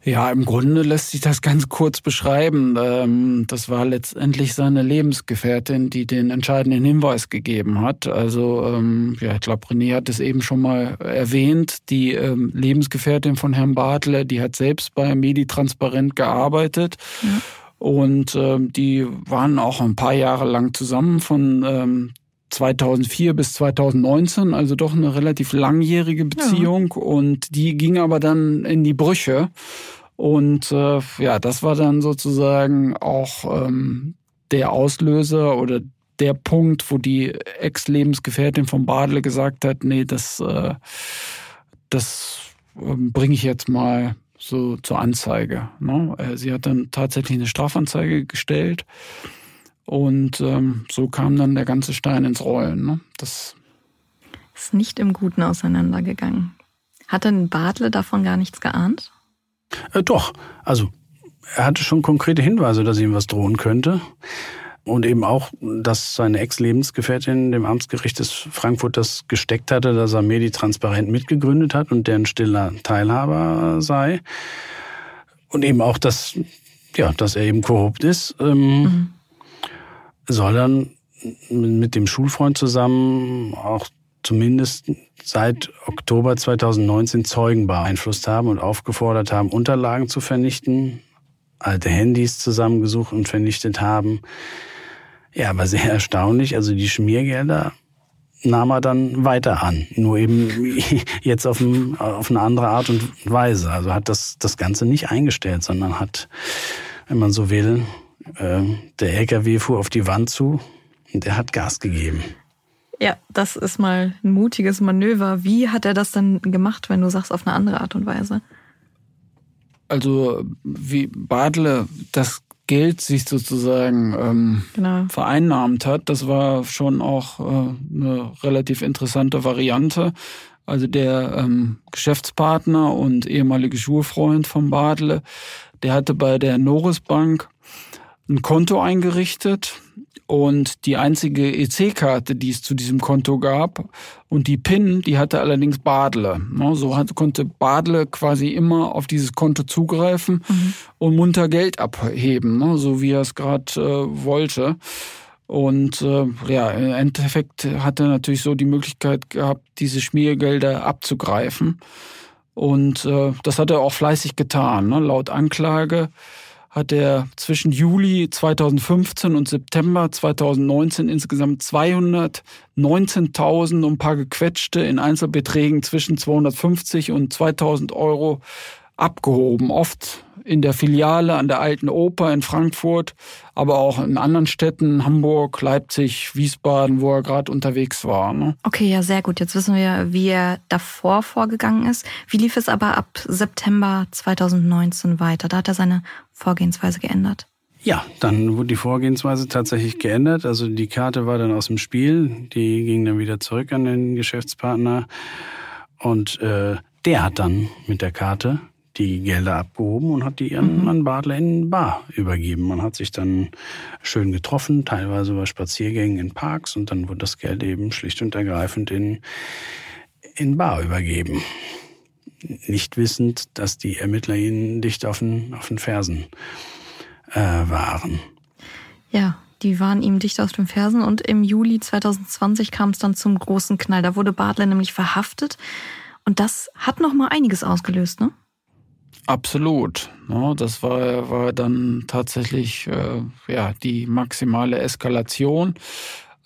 [0.04, 2.76] Ja, im Grunde lässt sich das ganz kurz beschreiben.
[2.78, 8.06] Ähm, das war letztendlich seine Lebensgefährtin, die den entscheidenden Hinweis gegeben hat.
[8.06, 11.88] Also, ähm, ja, ich glaube, René hat es eben schon mal erwähnt.
[11.88, 16.96] Die ähm, Lebensgefährtin von Herrn Bartle, die hat selbst bei Meditransparent gearbeitet.
[17.22, 17.40] Ja.
[17.78, 22.14] Und die waren auch ein paar Jahre lang zusammen von
[22.54, 27.02] 2004 bis 2019, also doch eine relativ langjährige Beziehung ja.
[27.02, 29.50] und die ging aber dann in die Brüche
[30.16, 34.14] und äh, ja, das war dann sozusagen auch ähm,
[34.50, 35.80] der Auslöser oder
[36.20, 40.74] der Punkt, wo die Ex-Lebensgefährtin von Badle gesagt hat, nee, das, äh,
[41.90, 42.38] das
[42.76, 45.68] äh, bringe ich jetzt mal so zur Anzeige.
[45.80, 46.14] Ne?
[46.18, 48.84] Äh, sie hat dann tatsächlich eine Strafanzeige gestellt
[49.86, 52.84] und ähm, so kam dann der ganze Stein ins Rollen.
[52.84, 53.00] Ne?
[53.18, 53.54] Das
[54.54, 56.54] ist nicht im Guten auseinandergegangen.
[57.08, 59.12] Hat denn Bartle davon gar nichts geahnt?
[59.92, 60.32] Äh, doch,
[60.64, 60.90] also
[61.56, 64.00] er hatte schon konkrete Hinweise, dass ihm was drohen könnte.
[64.84, 70.20] Und eben auch, dass seine Ex-Lebensgefährtin dem Amtsgericht des Frankfurt das gesteckt hatte, dass er
[70.20, 74.20] Medi transparent mitgegründet hat und deren stiller Teilhaber sei.
[75.48, 76.38] Und eben auch, dass,
[76.96, 78.34] ja, dass er eben korrupt ist.
[78.40, 79.13] Ähm, mhm
[80.28, 80.90] soll dann
[81.50, 83.88] mit dem Schulfreund zusammen auch
[84.22, 84.90] zumindest
[85.22, 91.00] seit Oktober 2019 Zeugen beeinflusst haben und aufgefordert haben, Unterlagen zu vernichten,
[91.58, 94.20] alte Handys zusammengesucht und vernichtet haben.
[95.32, 96.56] Ja, aber sehr erstaunlich.
[96.56, 97.72] Also die Schmiergelder
[98.44, 99.86] nahm er dann weiter an.
[99.94, 100.78] Nur eben
[101.22, 103.70] jetzt auf, ein, auf eine andere Art und Weise.
[103.70, 106.28] Also hat das, das Ganze nicht eingestellt, sondern hat,
[107.08, 107.82] wenn man so will,
[108.38, 110.60] ähm, der LKW fuhr auf die Wand zu
[111.12, 112.22] und er hat Gas gegeben.
[113.00, 115.44] Ja, das ist mal ein mutiges Manöver.
[115.44, 118.40] Wie hat er das denn gemacht, wenn du sagst, auf eine andere Art und Weise?
[119.88, 125.04] Also wie Badle das Geld sich sozusagen ähm, genau.
[125.08, 130.14] vereinnahmt hat, das war schon auch äh, eine relativ interessante Variante.
[130.64, 135.22] Also der ähm, Geschäftspartner und ehemalige Schulfreund von Badle,
[135.82, 137.50] der hatte bei der Norris Bank
[138.28, 139.80] ein Konto eingerichtet
[140.26, 143.84] und die einzige EC-Karte, die es zu diesem Konto gab
[144.28, 146.40] und die PIN, die hatte allerdings Badle.
[146.72, 150.74] So hat, konnte Badle quasi immer auf dieses Konto zugreifen mhm.
[150.98, 152.78] und munter Geld abheben, ne?
[152.78, 154.76] so wie er es gerade äh, wollte.
[155.46, 161.80] Und äh, ja, im Endeffekt hat er natürlich so die Möglichkeit gehabt, diese Schmiergelder abzugreifen.
[162.54, 164.88] Und äh, das hat er auch fleißig getan.
[164.88, 165.00] Ne?
[165.00, 166.08] Laut Anklage
[166.74, 174.98] hat er zwischen Juli 2015 und September 2019 insgesamt 219.000 und ein paar gequetschte in
[174.98, 178.40] Einzelbeträgen zwischen 250 und 2000 Euro
[178.96, 179.70] abgehoben.
[179.70, 183.14] Oft in der Filiale an der Alten Oper in Frankfurt,
[183.54, 188.34] aber auch in anderen Städten, Hamburg, Leipzig, Wiesbaden, wo er gerade unterwegs war.
[188.34, 188.56] Ne?
[188.62, 189.40] Okay, ja, sehr gut.
[189.40, 192.06] Jetzt wissen wir, wie er davor vorgegangen ist.
[192.28, 195.48] Wie lief es aber ab September 2019 weiter?
[195.48, 196.02] Da hat er seine
[196.32, 197.46] Vorgehensweise geändert.
[197.82, 200.46] Ja, dann wurde die Vorgehensweise tatsächlich geändert.
[200.46, 204.14] Also die Karte war dann aus dem Spiel, die ging dann wieder zurück an den
[204.14, 205.06] Geschäftspartner
[205.98, 208.60] und äh, der hat dann mit der Karte
[208.96, 210.88] die Gelder abgehoben und hat die an, mhm.
[210.88, 212.62] an Badler in Bar übergeben.
[212.62, 213.48] Man hat sich dann
[214.02, 218.34] schön getroffen, teilweise bei Spaziergängen in Parks und dann wurde das Geld eben schlicht und
[218.34, 219.20] ergreifend in,
[220.36, 221.42] in Bar übergeben.
[222.66, 226.26] Nicht wissend, dass die Ermittler ihnen dicht auf den, auf den Fersen
[227.32, 228.20] äh, waren.
[229.10, 233.14] Ja, die waren ihm dicht auf den Fersen und im Juli 2020 kam es dann
[233.14, 234.02] zum großen Knall.
[234.02, 235.56] Da wurde Badler nämlich verhaftet
[236.24, 238.30] und das hat noch mal einiges ausgelöst, ne?
[239.26, 240.10] Absolut.
[240.56, 245.74] Das war, war dann tatsächlich äh, ja, die maximale Eskalation.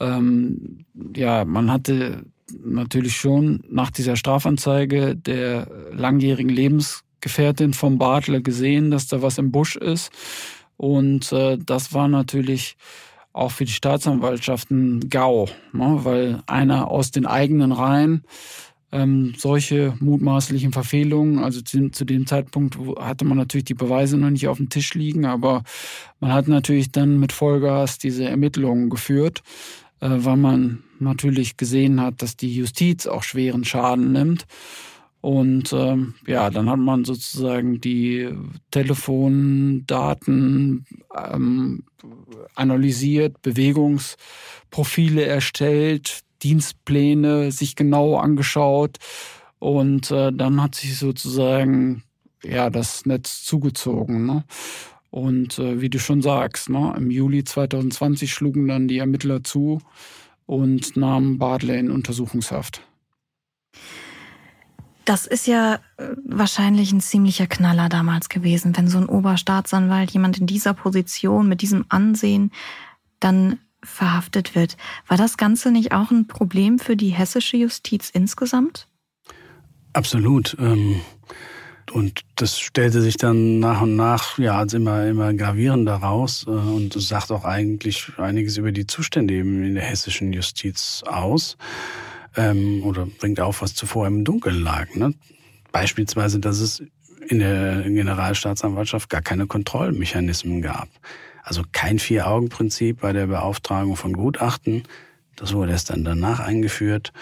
[0.00, 2.24] Ähm, ja, man hatte
[2.64, 9.50] natürlich schon nach dieser Strafanzeige der langjährigen Lebensgefährtin von Bartle gesehen, dass da was im
[9.50, 10.10] Busch ist.
[10.76, 12.76] Und äh, das war natürlich
[13.32, 16.00] auch für die Staatsanwaltschaft ein GAU, ne?
[16.02, 18.24] weil einer aus den eigenen Reihen
[18.90, 21.38] ähm, solche mutmaßlichen Verfehlungen.
[21.38, 24.94] Also zu, zu, dem Zeitpunkt hatte man natürlich die Beweise noch nicht auf dem Tisch
[24.94, 25.62] liegen, aber
[26.20, 29.42] man hat natürlich dann mit Vollgas diese Ermittlungen geführt,
[30.00, 34.46] äh, weil man natürlich gesehen hat, dass die Justiz auch schweren Schaden nimmt.
[35.20, 38.28] Und ähm, ja, dann hat man sozusagen die
[38.70, 41.82] Telefondaten ähm,
[42.54, 48.98] analysiert, Bewegungsprofile erstellt, Dienstpläne sich genau angeschaut
[49.58, 52.02] und äh, dann hat sich sozusagen
[52.42, 54.26] ja das Netz zugezogen.
[54.26, 54.44] Ne?
[55.10, 59.80] Und äh, wie du schon sagst, ne, im Juli 2020 schlugen dann die Ermittler zu
[60.46, 62.82] und nahmen Badle in Untersuchungshaft.
[65.04, 70.38] Das ist ja äh, wahrscheinlich ein ziemlicher Knaller damals gewesen, wenn so ein Oberstaatsanwalt, jemand
[70.38, 72.52] in dieser Position, mit diesem Ansehen,
[73.18, 74.76] dann verhaftet wird.
[75.06, 78.88] War das Ganze nicht auch ein Problem für die hessische Justiz insgesamt?
[79.92, 80.56] Absolut.
[80.58, 81.00] Ähm,
[81.92, 86.50] und das stellte sich dann nach und nach ja als immer immer gravierender raus äh,
[86.50, 91.56] und sagt auch eigentlich einiges über die Zustände eben in der hessischen Justiz aus
[92.36, 94.94] ähm, oder bringt auf, was zuvor im Dunkeln lag.
[94.94, 95.14] Ne?
[95.72, 96.82] Beispielsweise, dass es
[97.26, 100.88] in der Generalstaatsanwaltschaft gar keine Kontrollmechanismen gab.
[101.48, 104.82] Also kein Vier-Augen-Prinzip bei der Beauftragung von Gutachten.
[105.34, 107.14] Das wurde erst dann danach eingeführt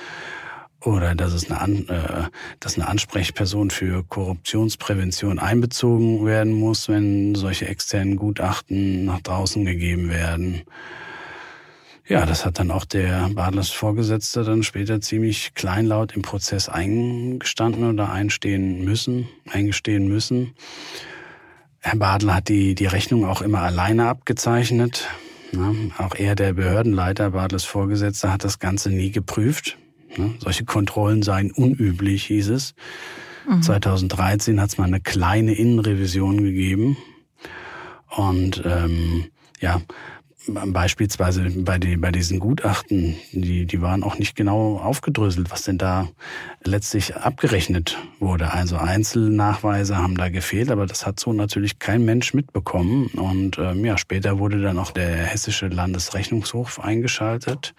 [0.81, 7.69] oder dass es eine, äh, dass eine Ansprechperson für Korruptionsprävention einbezogen werden muss, wenn solche
[7.69, 10.63] externen Gutachten nach draußen gegeben werden.
[12.09, 17.89] Ja, das hat dann auch der Badlers Vorgesetzte dann später ziemlich kleinlaut im Prozess eingestanden
[17.89, 20.55] oder einstehen müssen, eingestehen müssen.
[21.87, 25.07] Herr Badler hat die, die Rechnung auch immer alleine abgezeichnet.
[25.53, 29.79] Ja, auch er, der Behördenleiter, Badlers Vorgesetzte, hat das Ganze nie geprüft.
[30.17, 30.35] Ne?
[30.41, 32.75] Solche Kontrollen seien unüblich, hieß es.
[33.49, 33.63] Mhm.
[33.63, 36.97] 2013 hat es mal eine kleine Innenrevision gegeben.
[38.09, 39.27] Und ähm,
[39.61, 39.81] ja,
[40.47, 45.79] beispielsweise bei, die, bei diesen Gutachten, die, die waren auch nicht genau aufgedröselt, was denn
[45.79, 46.09] da
[46.65, 48.53] letztlich abgerechnet wurde.
[48.53, 53.07] Also Einzelnachweise haben da gefehlt, aber das hat so natürlich kein Mensch mitbekommen.
[53.09, 57.75] Und ähm, ja, später wurde dann auch der Hessische Landesrechnungshof eingeschaltet.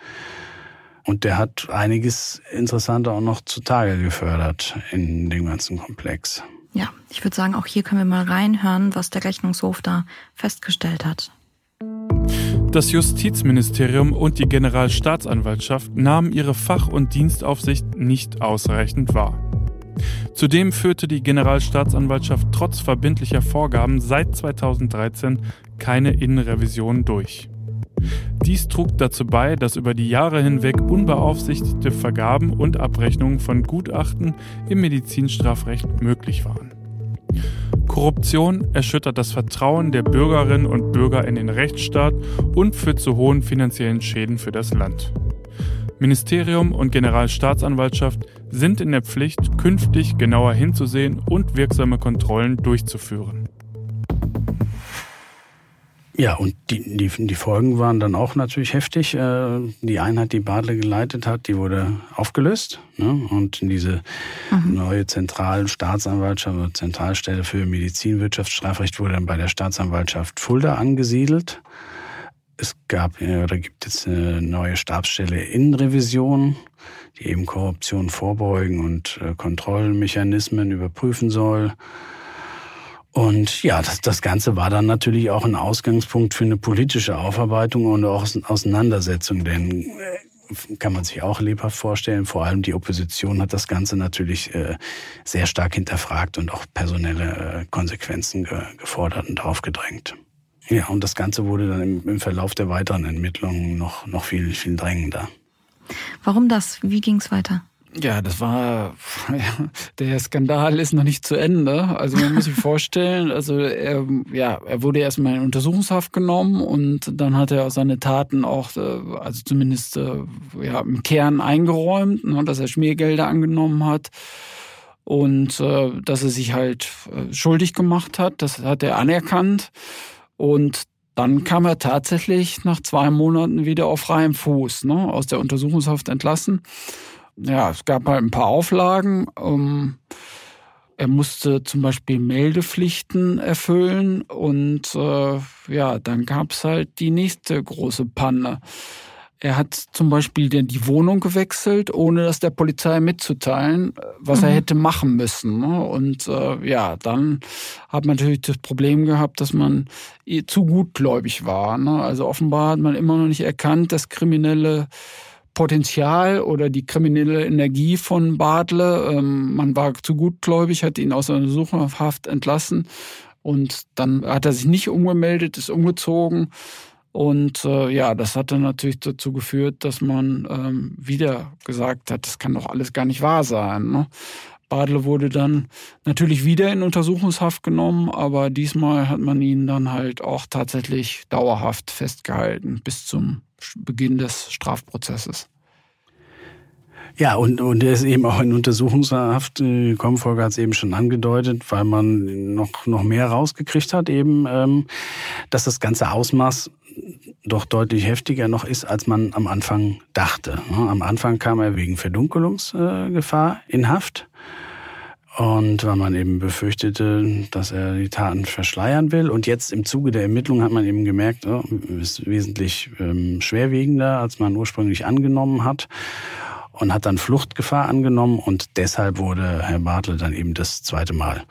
[1.04, 6.44] Und der hat einiges Interessanter auch noch zutage gefördert in dem ganzen Komplex.
[6.74, 11.06] Ja, ich würde sagen, auch hier können wir mal reinhören, was der Rechnungshof da festgestellt
[11.06, 11.32] hat.
[12.72, 19.42] Das Justizministerium und die Generalstaatsanwaltschaft nahmen ihre Fach- und Dienstaufsicht nicht ausreichend wahr.
[20.34, 25.42] Zudem führte die Generalstaatsanwaltschaft trotz verbindlicher Vorgaben seit 2013
[25.80, 27.50] keine Innenrevision durch.
[28.46, 34.36] Dies trug dazu bei, dass über die Jahre hinweg unbeaufsichtigte Vergaben und Abrechnungen von Gutachten
[34.70, 36.77] im Medizinstrafrecht möglich waren.
[37.88, 42.14] Korruption erschüttert das Vertrauen der Bürgerinnen und Bürger in den Rechtsstaat
[42.54, 45.14] und führt zu hohen finanziellen Schäden für das Land.
[46.00, 53.47] Ministerium und Generalstaatsanwaltschaft sind in der Pflicht, künftig genauer hinzusehen und wirksame Kontrollen durchzuführen.
[56.20, 59.14] Ja, und die, die, die Folgen waren dann auch natürlich heftig.
[59.14, 62.80] Äh, die Einheit, die Badle geleitet hat, die wurde aufgelöst.
[62.98, 63.28] Ne?
[63.30, 64.02] Und diese
[64.50, 64.74] mhm.
[64.74, 71.62] neue Zentralstaatsanwaltschaft oder Zentralstelle für Medizinwirtschaftsstrafrecht wurde dann bei der Staatsanwaltschaft Fulda angesiedelt.
[72.58, 76.56] Es gab äh, oder gibt jetzt eine neue Stabsstelle Innenrevision,
[77.20, 81.74] die eben Korruption vorbeugen und äh, Kontrollmechanismen überprüfen soll.
[83.18, 87.88] Und ja, das, das Ganze war dann natürlich auch ein Ausgangspunkt für eine politische Aufarbeitung
[87.88, 92.28] und auch Auseinandersetzung, denn äh, kann man sich auch lebhaft vorstellen.
[92.28, 94.78] Vor allem die Opposition hat das Ganze natürlich äh,
[95.26, 100.14] sehr stark hinterfragt und auch personelle äh, Konsequenzen ge gefordert und aufgedrängt.
[100.68, 104.54] Ja, und das Ganze wurde dann im, im Verlauf der weiteren Ermittlungen noch, noch viel,
[104.54, 105.28] viel drängender.
[106.24, 106.78] Warum das?
[106.84, 107.64] Wie ging es weiter?
[107.96, 108.96] Ja, das war,
[110.00, 111.84] der Skandal ist noch nicht zu Ende.
[111.98, 117.12] Also man muss sich vorstellen, also er, ja, er wurde erstmal in Untersuchungshaft genommen und
[117.14, 120.24] dann hat er seine Taten auch, äh, also zumindest äh,
[120.62, 124.10] ja, im Kern eingeräumt, ne, dass er Schmiergelder angenommen hat
[125.06, 126.90] und äh, dass er sich halt
[127.32, 128.42] schuldig gemacht hat.
[128.42, 129.72] Das hat er anerkannt
[130.36, 130.84] und
[131.16, 136.10] dann kam er tatsächlich nach zwei Monaten wieder auf freiem Fuß, ne, aus der Untersuchungshaft
[136.10, 136.62] entlassen
[137.38, 139.28] ja, es gab halt ein paar Auflagen.
[139.40, 139.96] Ähm,
[140.98, 147.62] er musste zum Beispiel Meldepflichten erfüllen und äh, ja, dann gab es halt die nächste
[147.64, 148.60] große Panne.
[149.40, 154.48] Er hat zum Beispiel die Wohnung gewechselt, ohne das der Polizei mitzuteilen, was mhm.
[154.48, 155.60] er hätte machen müssen.
[155.60, 155.80] Ne?
[155.84, 157.42] Und äh, ja, dann
[157.88, 159.86] hat man natürlich das Problem gehabt, dass man
[160.48, 161.78] zu gutgläubig war.
[161.78, 162.02] Ne?
[162.02, 164.88] Also offenbar hat man immer noch nicht erkannt, dass Kriminelle
[165.58, 169.10] Potenzial oder die kriminelle Energie von Badle.
[169.12, 172.88] Ähm, man war zu gutgläubig, hat ihn aus einer Suchhaft entlassen
[173.42, 176.52] und dann hat er sich nicht umgemeldet, ist umgezogen.
[177.12, 182.28] Und äh, ja, das hat dann natürlich dazu geführt, dass man ähm, wieder gesagt hat,
[182.28, 183.90] das kann doch alles gar nicht wahr sein.
[183.90, 184.06] Ne?
[184.70, 185.70] Badle wurde dann
[186.06, 191.90] natürlich wieder in Untersuchungshaft genommen, aber diesmal hat man ihn dann halt auch tatsächlich dauerhaft
[191.90, 193.42] festgehalten bis zum
[193.76, 195.50] Beginn des Strafprozesses.
[197.18, 200.74] Ja, und, und er ist eben auch in Untersuchungshaft äh, gekommen, Volker hat es eben
[200.74, 204.86] schon angedeutet, weil man noch, noch mehr rausgekriegt hat, eben, ähm,
[205.50, 206.70] dass das ganze Ausmaß
[207.44, 210.60] doch deutlich heftiger noch ist, als man am Anfang dachte.
[210.72, 214.28] Am Anfang kam er wegen Verdunkelungsgefahr in Haft.
[215.38, 219.30] Und weil man eben befürchtete, dass er die Taten verschleiern will.
[219.30, 221.64] Und jetzt im Zuge der Ermittlungen hat man eben gemerkt, oh,
[222.02, 225.90] ist wesentlich ähm, schwerwiegender, als man ursprünglich angenommen hat.
[226.72, 228.40] Und hat dann Fluchtgefahr angenommen.
[228.40, 231.44] Und deshalb wurde Herr Bartel dann eben das zweite Mal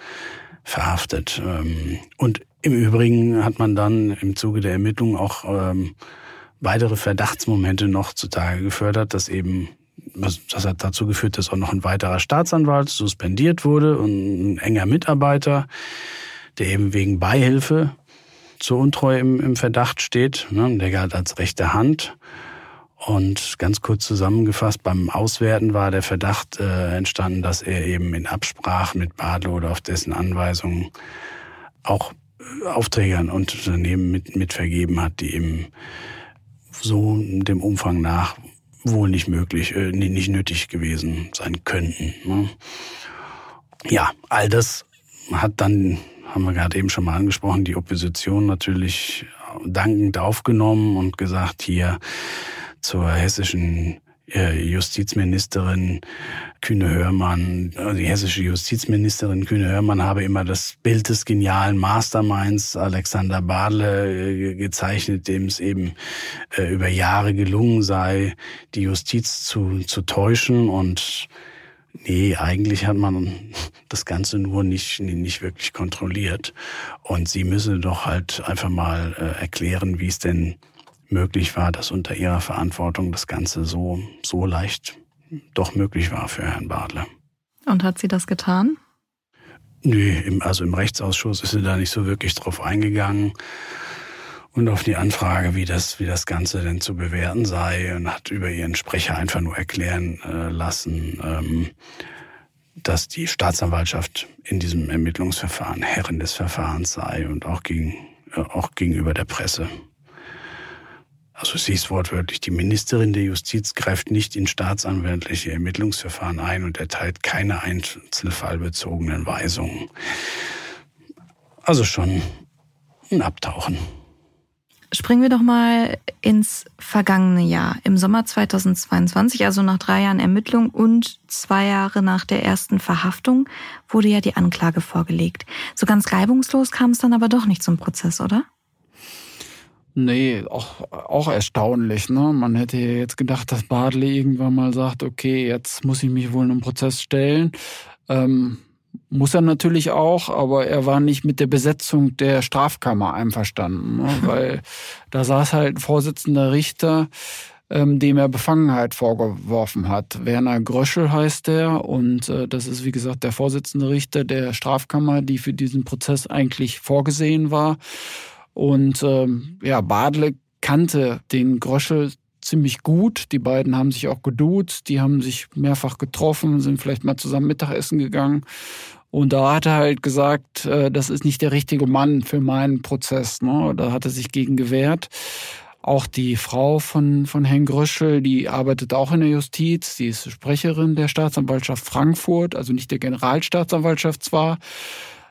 [0.65, 1.41] verhaftet.
[1.47, 5.95] Ähm, und im Übrigen hat man dann im Zuge der Ermittlungen auch ähm,
[6.61, 11.85] weitere Verdachtsmomente noch zutage gefördert, dass eben das hat dazu geführt, dass auch noch ein
[11.85, 15.67] weiterer Staatsanwalt suspendiert wurde und ein enger Mitarbeiter,
[16.59, 17.95] der eben wegen Beihilfe
[18.59, 20.47] zur Untreue im, im Verdacht steht.
[20.51, 22.17] Ne, der galt als rechte Hand.
[22.97, 28.27] Und ganz kurz zusammengefasst, beim Auswerten war der Verdacht äh, entstanden, dass er eben in
[28.27, 30.91] Absprache mit Badlo oder auf dessen Anweisungen
[31.83, 32.15] auch
[32.65, 35.67] Aufträgern und Unternehmen mit vergeben hat, die eben
[36.71, 38.37] so dem Umfang nach
[38.93, 42.15] wohl nicht möglich, äh, nicht nötig gewesen sein könnten.
[42.25, 42.51] Ne?
[43.89, 44.85] Ja, all das
[45.33, 49.27] hat dann, haben wir gerade eben schon mal angesprochen, die Opposition natürlich
[49.65, 51.99] dankend aufgenommen und gesagt, hier
[52.81, 56.01] zur hessischen Justizministerin
[56.61, 62.77] Kühne Hörmann, äh, die hessische Justizministerin Kühne Hörmann habe immer das Bild des genialen Masterminds
[62.77, 65.93] Alexander Badle äh, gezeichnet, dem es eben
[66.59, 68.35] über Jahre gelungen sei,
[68.75, 71.29] die Justiz zu, zu täuschen und
[72.05, 73.33] Nee, eigentlich hat man
[73.89, 76.53] das Ganze nur nicht, nicht wirklich kontrolliert.
[77.03, 80.57] Und sie müsse doch halt einfach mal erklären, wie es denn
[81.09, 84.99] möglich war, dass unter ihrer Verantwortung das Ganze so, so leicht
[85.55, 87.07] doch möglich war für Herrn Badler.
[87.67, 88.77] Und hat sie das getan?
[89.83, 93.33] Nö, also im Rechtsausschuss ist sie da nicht so wirklich drauf eingegangen.
[94.53, 98.31] Und auf die Anfrage, wie das, wie das Ganze denn zu bewerten sei, und hat
[98.31, 101.71] über ihren Sprecher einfach nur erklären äh, lassen, ähm,
[102.75, 107.95] dass die Staatsanwaltschaft in diesem Ermittlungsverfahren Herrin des Verfahrens sei und auch, gegen,
[108.35, 109.69] äh, auch gegenüber der Presse.
[111.39, 116.79] Also sie ist wortwörtlich, die Ministerin der Justiz greift nicht in staatsanwaltliche Ermittlungsverfahren ein und
[116.79, 119.91] erteilt keine einzelfallbezogenen Weisungen.
[121.63, 122.23] Also schon
[123.11, 123.77] ein Abtauchen.
[124.95, 127.77] Springen wir doch mal ins vergangene Jahr.
[127.85, 133.47] Im Sommer 2022, also nach drei Jahren Ermittlung und zwei Jahre nach der ersten Verhaftung,
[133.89, 135.45] wurde ja die Anklage vorgelegt.
[135.75, 138.45] So ganz reibungslos kam es dann aber doch nicht zum Prozess, oder?
[139.99, 142.11] Nee, auch, auch erstaunlich.
[142.11, 142.35] Ne?
[142.35, 146.45] Man hätte jetzt gedacht, dass Badle irgendwann mal sagt, okay, jetzt muss ich mich wohl
[146.45, 147.53] in einen Prozess stellen.
[148.07, 148.59] Ähm,
[149.09, 154.15] muss er natürlich auch, aber er war nicht mit der Besetzung der Strafkammer einverstanden, ne?
[154.21, 154.61] weil
[155.11, 157.09] da saß halt ein Vorsitzender Richter,
[157.71, 160.27] ähm, dem er Befangenheit vorgeworfen hat.
[160.27, 165.23] Werner Gröschel heißt der und äh, das ist wie gesagt der Vorsitzende Richter der Strafkammer,
[165.23, 167.79] die für diesen Prozess eigentlich vorgesehen war.
[168.57, 170.33] Und ähm, ja, Badle
[170.63, 173.27] kannte den Gröschel ziemlich gut.
[173.33, 177.49] Die beiden haben sich auch geduzt, die haben sich mehrfach getroffen, sind vielleicht mal zusammen
[177.49, 178.47] Mittagessen gegangen.
[179.11, 182.81] Und da hat er halt gesagt, äh, das ist nicht der richtige Mann für meinen
[182.81, 183.43] Prozess.
[183.43, 183.75] Ne?
[183.77, 185.09] Da hat er sich gegen gewehrt.
[185.83, 190.31] Auch die Frau von, von Herrn Gröschel, die arbeitet auch in der Justiz, die ist
[190.31, 194.59] Sprecherin der Staatsanwaltschaft Frankfurt, also nicht der Generalstaatsanwaltschaft zwar,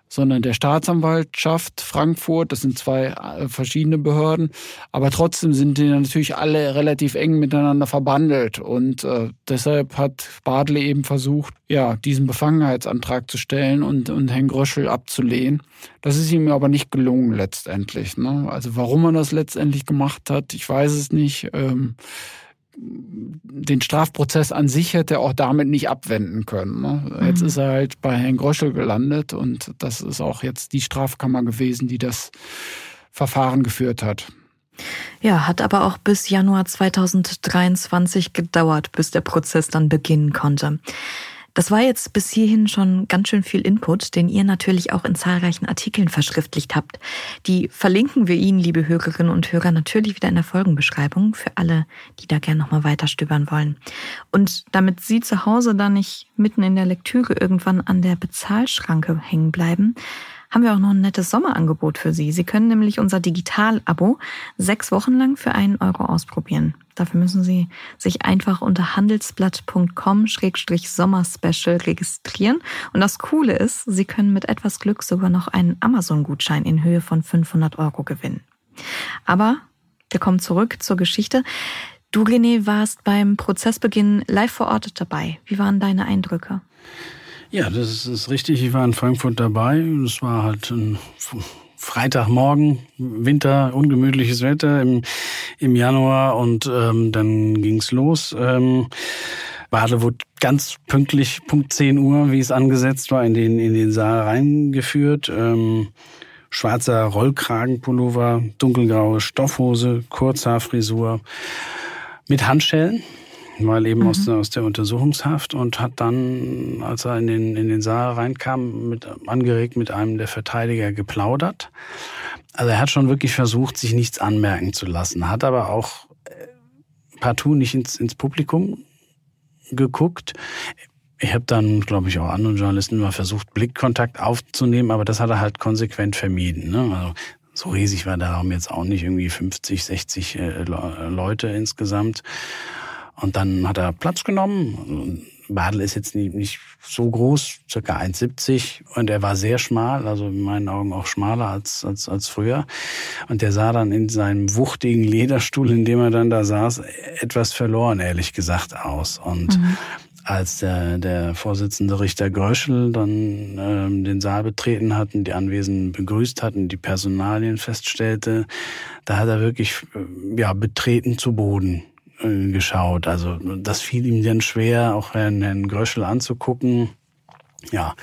[0.07, 2.51] sondern der Staatsanwaltschaft Frankfurt.
[2.51, 4.51] Das sind zwei äh, verschiedene Behörden.
[4.91, 8.59] Aber trotzdem sind die natürlich alle relativ eng miteinander verbandelt.
[8.59, 14.47] Und äh, deshalb hat Badle eben versucht, ja, diesen Befangenheitsantrag zu stellen und, und Herrn
[14.47, 15.61] Gröschel abzulehnen.
[16.01, 18.17] Das ist ihm aber nicht gelungen letztendlich.
[18.17, 18.47] Ne?
[18.49, 21.49] Also warum er das letztendlich gemacht hat, ich weiß es nicht.
[21.53, 21.95] Ähm,
[22.77, 26.81] den Strafprozess an sich hätte er auch damit nicht abwenden können.
[26.81, 27.25] Ne?
[27.25, 27.47] Jetzt mhm.
[27.47, 31.87] ist er halt bei Herrn Gröschel gelandet und das ist auch jetzt die Strafkammer gewesen,
[31.87, 32.31] die das
[33.11, 34.27] Verfahren geführt hat.
[35.21, 40.79] Ja, hat aber auch bis Januar 2023 gedauert, bis der Prozess dann beginnen konnte.
[41.55, 45.15] Das war jetzt bis hierhin schon ganz schön viel Input, den ihr natürlich auch in
[45.15, 46.99] zahlreichen Artikeln verschriftlicht habt.
[47.47, 51.87] Die verlinken wir Ihnen, liebe Hörerinnen und Hörer, natürlich wieder in der Folgenbeschreibung für alle,
[52.19, 53.77] die da gerne nochmal weiter stöbern wollen.
[54.33, 59.17] Und damit Sie zu Hause dann nicht mitten in der Lektüre irgendwann an der Bezahlschranke
[59.23, 59.95] hängen bleiben,
[60.51, 62.33] haben wir auch noch ein nettes Sommerangebot für Sie.
[62.33, 64.19] Sie können nämlich unser Digital-Abo
[64.57, 66.75] sechs Wochen lang für einen Euro ausprobieren.
[66.95, 67.67] Dafür müssen Sie
[67.97, 72.63] sich einfach unter handelsblatt.com-sommerspecial registrieren.
[72.93, 77.01] Und das Coole ist, Sie können mit etwas Glück sogar noch einen Amazon-Gutschein in Höhe
[77.01, 78.41] von 500 Euro gewinnen.
[79.25, 79.57] Aber
[80.09, 81.43] wir kommen zurück zur Geschichte.
[82.11, 85.39] Du, René, warst beim Prozessbeginn live vor Ort dabei.
[85.45, 86.61] Wie waren deine Eindrücke?
[87.51, 88.63] Ja, das ist richtig.
[88.63, 89.79] Ich war in Frankfurt dabei.
[89.79, 90.97] Es war halt ein
[91.85, 95.03] Freitagmorgen, Winter, ungemütliches Wetter im,
[95.59, 98.35] im Januar und ähm, dann ging's los.
[98.37, 98.87] Ähm,
[99.69, 103.91] Badel wurde ganz pünktlich, Punkt 10 Uhr, wie es angesetzt war, in den, in den
[103.91, 105.29] Saal reingeführt.
[105.29, 105.89] Ähm,
[106.49, 111.21] schwarzer Rollkragenpullover, dunkelgraue Stoffhose, Kurzhaarfrisur
[112.27, 113.03] mit Handschellen
[113.59, 114.07] weil eben mhm.
[114.07, 118.13] aus, der, aus der Untersuchungshaft und hat dann, als er in den, in den Saal
[118.13, 121.71] reinkam, mit, angeregt mit einem der Verteidiger geplaudert.
[122.53, 126.47] Also er hat schon wirklich versucht, sich nichts anmerken zu lassen, hat aber auch äh,
[127.19, 128.83] partout nicht ins, ins Publikum
[129.71, 130.33] geguckt.
[131.19, 135.29] Ich habe dann, glaube ich, auch anderen Journalisten mal versucht, Blickkontakt aufzunehmen, aber das hat
[135.29, 136.71] er halt konsequent vermieden.
[136.71, 136.95] Ne?
[136.95, 137.13] Also
[137.53, 142.21] so riesig war der Raum jetzt auch nicht, irgendwie 50, 60 äh, Leute insgesamt.
[143.15, 145.25] Und dann hat er Platz genommen.
[145.49, 150.27] Badel ist jetzt nicht, nicht so groß, circa 1,70 und er war sehr schmal, also
[150.27, 152.65] in meinen Augen auch schmaler als, als, als früher.
[153.29, 156.81] Und der sah dann in seinem wuchtigen Lederstuhl, in dem er dann da saß,
[157.19, 159.19] etwas verloren, ehrlich gesagt, aus.
[159.23, 159.77] Und mhm.
[160.23, 165.91] als der, der Vorsitzende Richter Gröschel dann ähm, den Saal betreten hat und die Anwesenden
[165.91, 168.45] begrüßt hat und die Personalien feststellte,
[169.05, 171.83] da hat er wirklich äh, ja, betreten zu Boden
[172.21, 173.07] äh, geschaut.
[173.07, 176.89] Also das fiel ihm dann schwer, auch Herrn, Herrn Gröschel anzugucken.
[177.71, 177.95] Ja,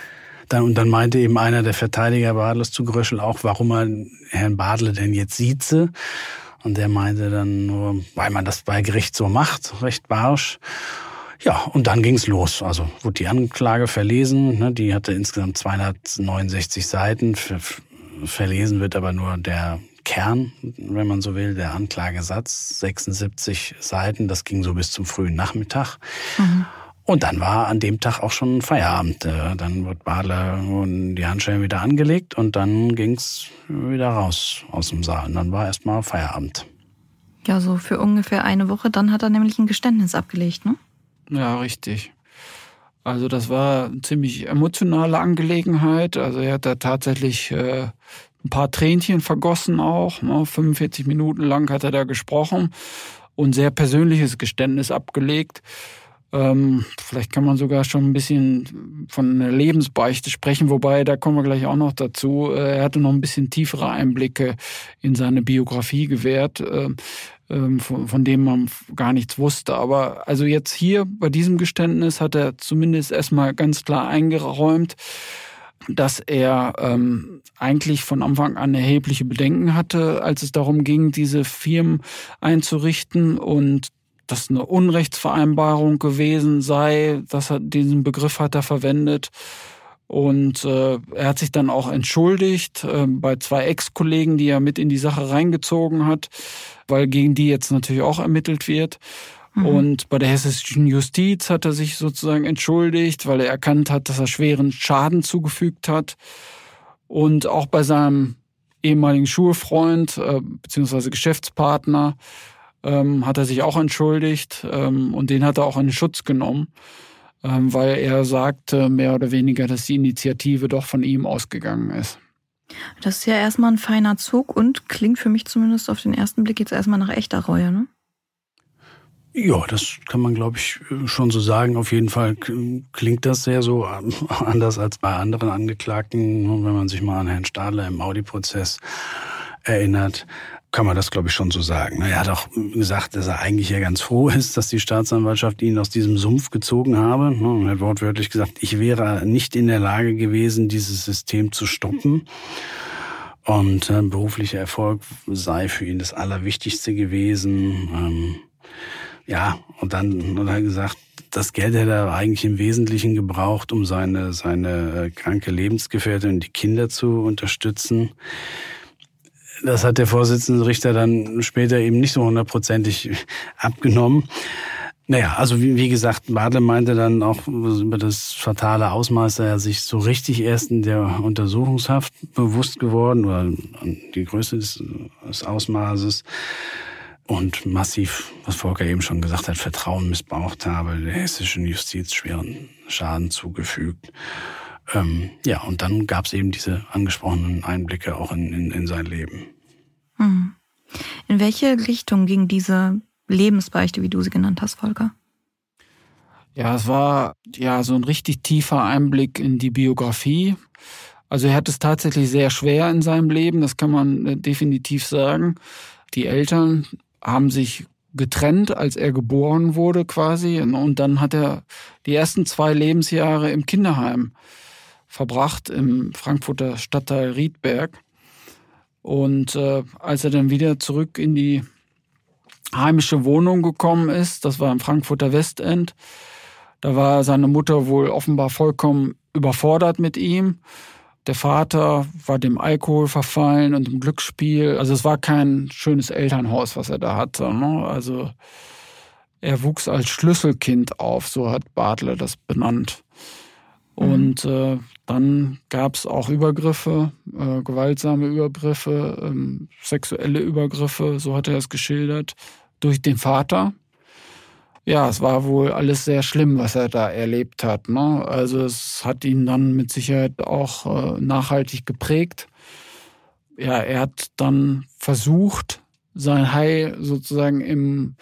[0.48, 3.88] dann, und dann meinte eben einer der Verteidiger Badles zu Gröschel auch, warum er
[4.30, 5.90] Herrn Badle denn jetzt sieze.
[6.62, 10.58] Und der meinte dann nur, weil man das bei Gericht so macht, recht barsch.
[11.40, 12.62] Ja, und dann ging's los.
[12.62, 14.58] Also wurde die Anklage verlesen.
[14.58, 17.34] Ne, die hatte insgesamt 269 Seiten.
[18.24, 24.44] Verlesen wird aber nur der Kern, wenn man so will, der Anklagesatz, 76 Seiten, das
[24.44, 25.98] ging so bis zum frühen Nachmittag.
[26.38, 26.66] Mhm.
[27.04, 29.24] Und dann war an dem Tag auch schon Feierabend.
[29.24, 35.02] Äh, dann wird Badler die Handschellen wieder angelegt und dann ging's wieder raus aus dem
[35.02, 35.26] Saal.
[35.26, 36.66] Und dann war erstmal Feierabend.
[37.46, 38.88] Ja, so für ungefähr eine Woche.
[38.88, 40.76] Dann hat er nämlich ein Geständnis abgelegt, ne?
[41.28, 42.12] Ja, richtig.
[43.04, 46.16] Also das war eine ziemlich emotionale Angelegenheit.
[46.16, 47.88] Also er hat da tatsächlich äh,
[48.44, 50.20] ein paar Tränchen vergossen auch.
[50.44, 51.08] 45 ne?
[51.08, 52.70] Minuten lang hat er da gesprochen
[53.34, 55.62] und sehr persönliches Geständnis abgelegt.
[56.34, 61.36] Ähm, vielleicht kann man sogar schon ein bisschen von einer Lebensbeichte sprechen, wobei da kommen
[61.36, 62.50] wir gleich auch noch dazu.
[62.50, 64.56] Äh, er hatte noch ein bisschen tiefere Einblicke
[65.02, 66.88] in seine Biografie gewährt, äh,
[67.50, 69.74] äh, von, von dem man gar nichts wusste.
[69.74, 74.96] Aber also jetzt hier bei diesem Geständnis hat er zumindest erstmal ganz klar eingeräumt,
[75.88, 81.44] dass er ähm, eigentlich von Anfang an erhebliche Bedenken hatte, als es darum ging, diese
[81.44, 82.02] Firmen
[82.40, 83.88] einzurichten und
[84.26, 89.28] dass eine Unrechtsvereinbarung gewesen sei, dass er diesen Begriff hat er verwendet.
[90.06, 94.78] Und äh, er hat sich dann auch entschuldigt äh, bei zwei Ex-Kollegen, die er mit
[94.78, 96.28] in die Sache reingezogen hat,
[96.86, 98.98] weil gegen die jetzt natürlich auch ermittelt wird.
[99.54, 99.66] Mhm.
[99.66, 104.18] Und bei der hessischen Justiz hat er sich sozusagen entschuldigt, weil er erkannt hat, dass
[104.18, 106.16] er schweren Schaden zugefügt hat.
[107.06, 108.36] Und auch bei seinem
[108.82, 111.10] ehemaligen Schulfreund äh, bzw.
[111.10, 112.16] Geschäftspartner
[112.82, 116.68] ähm, hat er sich auch entschuldigt ähm, und den hat er auch in Schutz genommen,
[117.44, 122.18] ähm, weil er sagte mehr oder weniger, dass die Initiative doch von ihm ausgegangen ist.
[123.02, 126.42] Das ist ja erstmal ein feiner Zug und klingt für mich zumindest auf den ersten
[126.42, 127.86] Blick jetzt erstmal nach echter Reue, ne?
[129.34, 131.76] Ja, das kann man, glaube ich, schon so sagen.
[131.76, 132.36] Auf jeden Fall
[132.92, 133.84] klingt das sehr so
[134.28, 136.64] anders als bei anderen Angeklagten.
[136.64, 138.78] Wenn man sich mal an Herrn Stadler im Audi-Prozess
[139.62, 140.26] erinnert,
[140.70, 142.02] kann man das, glaube ich, schon so sagen.
[142.02, 145.78] Er hat auch gesagt, dass er eigentlich ja ganz froh ist, dass die Staatsanwaltschaft ihn
[145.78, 147.34] aus diesem Sumpf gezogen habe.
[147.64, 152.26] Er hat wortwörtlich gesagt, ich wäre nicht in der Lage gewesen, dieses System zu stoppen.
[153.44, 158.40] Und äh, beruflicher Erfolg sei für ihn das Allerwichtigste gewesen.
[159.26, 160.96] Ja, und dann hat er gesagt,
[161.30, 166.44] das Geld hätte er eigentlich im Wesentlichen gebraucht, um seine, seine äh, kranke Lebensgefährtin und
[166.44, 168.10] die Kinder zu unterstützen.
[169.64, 173.10] Das hat der Vorsitzende Richter dann später eben nicht so hundertprozentig
[173.56, 174.28] abgenommen.
[175.06, 179.82] Naja, also wie, wie gesagt, Badle meinte dann auch über das fatale Ausmaß, er sich
[179.82, 183.50] so richtig erst in der Untersuchungshaft bewusst geworden, oder
[184.14, 184.82] die Größe des,
[185.28, 186.24] des Ausmaßes
[187.26, 192.68] und massiv, was Volker eben schon gesagt hat, Vertrauen missbraucht habe, der hessischen Justiz schweren
[192.88, 194.12] Schaden zugefügt.
[194.92, 199.06] Ähm, ja, und dann gab es eben diese angesprochenen Einblicke auch in, in, in sein
[199.06, 199.46] Leben.
[200.16, 200.54] Hm.
[201.28, 205.14] In welche Richtung ging diese Lebensbeichte, wie du sie genannt hast, Volker?
[206.54, 210.56] Ja, es war ja so ein richtig tiefer Einblick in die Biografie.
[211.30, 215.06] Also er hat es tatsächlich sehr schwer in seinem Leben, das kann man äh, definitiv
[215.06, 215.54] sagen.
[216.12, 216.86] Die Eltern
[217.22, 220.60] haben sich getrennt, als er geboren wurde quasi.
[220.60, 221.62] Und dann hat er
[222.06, 224.32] die ersten zwei Lebensjahre im Kinderheim
[225.06, 227.98] verbracht, im Frankfurter Stadtteil Riedberg.
[229.02, 231.62] Und äh, als er dann wieder zurück in die
[232.74, 235.94] heimische Wohnung gekommen ist, das war im Frankfurter Westend,
[236.80, 240.58] da war seine Mutter wohl offenbar vollkommen überfordert mit ihm.
[241.26, 244.76] Der Vater war dem Alkohol verfallen und dem Glücksspiel.
[244.76, 247.52] Also es war kein schönes Elternhaus, was er da hatte.
[247.54, 247.86] Ne?
[247.86, 248.30] Also
[249.40, 253.02] er wuchs als Schlüsselkind auf, so hat Bartle das benannt.
[253.96, 254.12] Mhm.
[254.12, 261.48] Und äh, dann gab es auch Übergriffe, äh, gewaltsame Übergriffe, ähm, sexuelle Übergriffe, so hat
[261.48, 262.32] er es geschildert,
[262.80, 263.74] durch den Vater
[264.84, 267.88] ja, es war wohl alles sehr schlimm, was er da erlebt hat.
[267.88, 268.26] Ne?
[268.26, 272.48] Also es hat ihn dann mit Sicherheit auch äh, nachhaltig geprägt.
[273.56, 275.82] Ja, er hat dann versucht,
[276.14, 278.16] sein Heil sozusagen im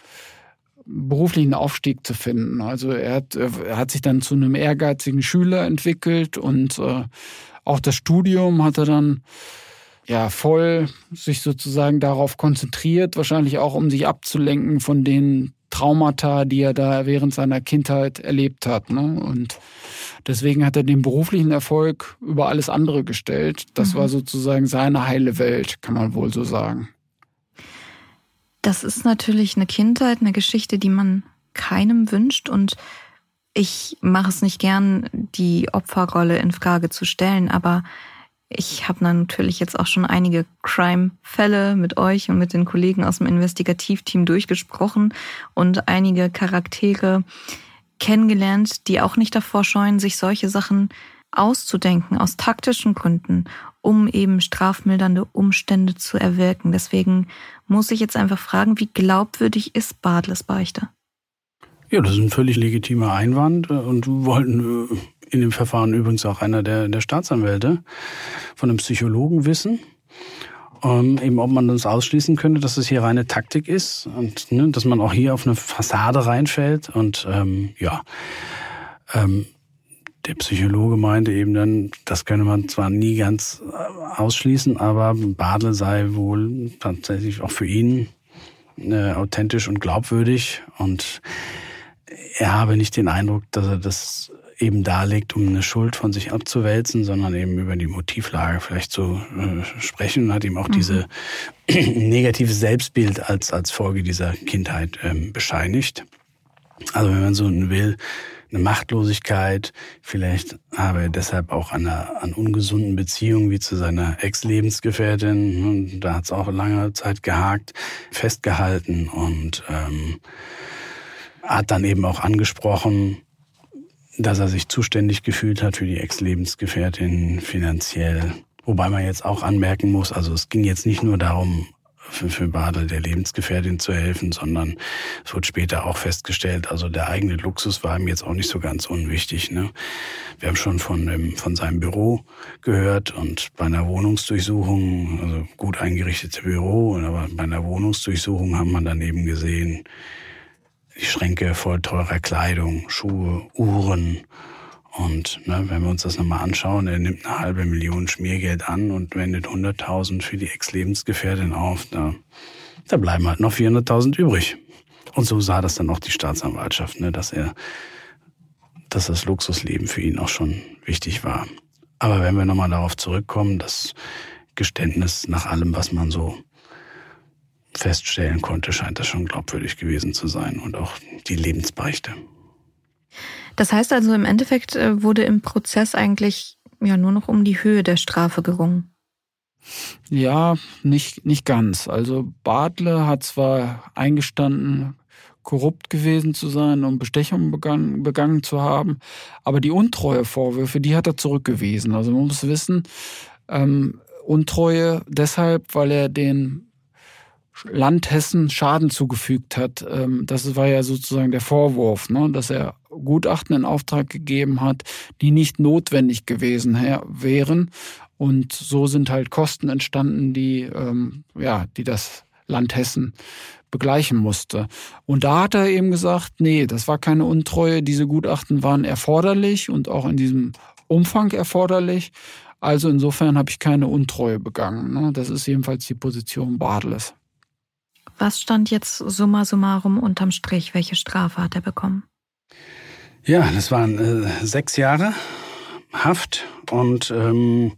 [0.84, 2.60] beruflichen Aufstieg zu finden.
[2.60, 7.04] Also er hat, er hat sich dann zu einem ehrgeizigen Schüler entwickelt und äh,
[7.64, 9.22] auch das Studium hat er dann
[10.06, 16.60] ja voll sich sozusagen darauf konzentriert, wahrscheinlich auch um sich abzulenken von den Traumata, die
[16.60, 18.90] er da während seiner Kindheit erlebt hat.
[18.90, 19.20] Ne?
[19.20, 19.58] Und
[20.26, 23.66] deswegen hat er den beruflichen Erfolg über alles andere gestellt.
[23.74, 23.98] Das mhm.
[23.98, 26.88] war sozusagen seine heile Welt, kann man wohl so sagen.
[28.62, 31.22] Das ist natürlich eine Kindheit, eine Geschichte, die man
[31.54, 32.76] keinem wünscht und
[33.52, 37.82] ich mache es nicht gern, die Opferrolle in Frage zu stellen, aber
[38.52, 43.18] ich habe natürlich jetzt auch schon einige Crime-Fälle mit euch und mit den Kollegen aus
[43.18, 45.14] dem Investigativteam durchgesprochen
[45.54, 47.22] und einige Charaktere
[48.00, 50.88] kennengelernt, die auch nicht davor scheuen, sich solche Sachen
[51.30, 53.44] auszudenken aus taktischen Gründen,
[53.82, 56.72] um eben strafmildernde Umstände zu erwirken.
[56.72, 57.28] Deswegen
[57.68, 60.88] muss ich jetzt einfach fragen, wie glaubwürdig ist Badles Beichte?
[61.88, 64.96] Ja, das ist ein völlig legitimer Einwand und wollten äh,
[65.30, 67.82] in dem Verfahren übrigens auch einer der, der Staatsanwälte
[68.54, 69.80] von einem Psychologen wissen.
[70.82, 74.68] Ähm, eben ob man das ausschließen könnte, dass es hier reine Taktik ist und ne,
[74.70, 76.88] dass man auch hier auf eine Fassade reinfällt.
[76.88, 78.00] Und ähm, ja,
[79.12, 79.46] ähm,
[80.26, 85.74] der Psychologe meinte eben dann, das könne man zwar nie ganz äh, ausschließen, aber Badle
[85.74, 88.08] sei wohl tatsächlich auch für ihn
[88.78, 91.20] äh, authentisch und glaubwürdig und
[92.38, 96.32] er habe nicht den Eindruck, dass er das eben darlegt, um eine Schuld von sich
[96.32, 100.72] abzuwälzen, sondern eben über die Motivlage vielleicht zu äh, sprechen, hat ihm auch mhm.
[100.72, 101.06] diese
[101.68, 106.04] negative Selbstbild als, als Folge dieser Kindheit ähm, bescheinigt.
[106.92, 107.96] Also wenn man so will,
[108.52, 114.22] eine Machtlosigkeit, vielleicht habe er deshalb auch an, einer, an ungesunden Beziehungen wie zu seiner
[114.22, 117.74] Ex-Lebensgefährtin, und da hat es auch lange Zeit gehakt,
[118.10, 120.20] festgehalten und ähm,
[121.42, 123.18] hat dann eben auch angesprochen,
[124.22, 128.32] dass er sich zuständig gefühlt hat für die Ex-Lebensgefährtin finanziell.
[128.64, 131.66] Wobei man jetzt auch anmerken muss, also es ging jetzt nicht nur darum,
[132.10, 134.76] für, für Badel der Lebensgefährtin zu helfen, sondern
[135.24, 138.58] es wurde später auch festgestellt, also der eigene Luxus war ihm jetzt auch nicht so
[138.58, 139.50] ganz unwichtig.
[139.50, 139.70] Ne?
[140.38, 142.24] Wir haben schon von, dem, von seinem Büro
[142.62, 148.80] gehört und bei einer Wohnungsdurchsuchung, also gut eingerichtete Büro, aber bei einer Wohnungsdurchsuchung haben wir
[148.80, 149.84] dann eben gesehen,
[151.00, 154.20] die Schränke voll teurer Kleidung, Schuhe, Uhren.
[154.92, 158.90] Und ne, wenn wir uns das nochmal anschauen, er nimmt eine halbe Million Schmiergeld an
[158.90, 161.86] und wendet 100.000 für die Ex-Lebensgefährtin auf.
[161.86, 162.14] Da,
[162.88, 164.58] da bleiben halt noch 400.000 übrig.
[165.14, 167.54] Und so sah das dann auch die Staatsanwaltschaft, ne, dass er,
[168.88, 171.46] dass das Luxusleben für ihn auch schon wichtig war.
[171.98, 173.94] Aber wenn wir nochmal darauf zurückkommen, das
[174.54, 176.36] Geständnis nach allem, was man so
[177.72, 180.92] feststellen konnte, scheint das schon glaubwürdig gewesen zu sein und auch
[181.28, 182.12] die Lebensbeichte.
[183.56, 187.62] Das heißt also, im Endeffekt äh, wurde im Prozess eigentlich ja nur noch um die
[187.62, 188.94] Höhe der Strafe gerungen.
[190.08, 191.86] Ja, nicht, nicht ganz.
[191.86, 194.96] Also Bartle hat zwar eingestanden,
[195.42, 198.98] korrupt gewesen zu sein und Bestechungen begangen, begangen zu haben,
[199.42, 201.94] aber die Untreuevorwürfe, die hat er zurückgewiesen.
[201.94, 202.84] Also man muss wissen,
[203.48, 206.69] ähm, Untreue deshalb, weil er den
[207.64, 209.84] Land Hessen Schaden zugefügt hat.
[209.88, 212.30] Ähm, das war ja sozusagen der Vorwurf, ne?
[212.30, 214.82] dass er Gutachten in Auftrag gegeben hat,
[215.20, 216.76] die nicht notwendig gewesen
[217.08, 217.70] wären.
[218.16, 223.14] Und so sind halt Kosten entstanden, die, ähm, ja, die das Land Hessen
[223.70, 224.66] begleichen musste.
[225.06, 229.70] Und da hat er eben gesagt, nee, das war keine Untreue, diese Gutachten waren erforderlich
[229.70, 230.52] und auch in diesem
[230.88, 232.12] Umfang erforderlich.
[232.60, 234.92] Also insofern habe ich keine Untreue begangen.
[234.92, 235.12] Ne?
[235.12, 237.14] Das ist jedenfalls die Position Badles.
[238.20, 240.74] Was stand jetzt summa summarum unterm Strich?
[240.74, 242.04] Welche Strafe hat er bekommen?
[243.24, 245.14] Ja, das waren äh, sechs Jahre
[245.92, 247.72] Haft und ähm,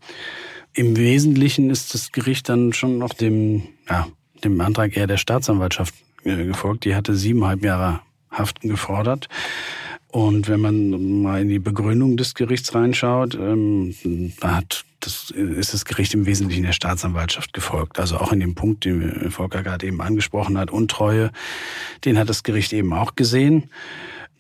[0.75, 4.09] im Wesentlichen ist das Gericht dann schon noch dem, ja,
[4.43, 6.85] dem Antrag eher der Staatsanwaltschaft äh, gefolgt.
[6.85, 9.29] Die hatte siebeneinhalb Jahre Haften gefordert.
[10.09, 13.95] Und wenn man mal in die Begründung des Gerichts reinschaut, ähm,
[14.43, 17.99] hat das ist das Gericht im Wesentlichen der Staatsanwaltschaft gefolgt.
[17.99, 21.33] Also auch in dem Punkt, den Volker gerade eben angesprochen hat, Untreue,
[22.05, 23.69] den hat das Gericht eben auch gesehen.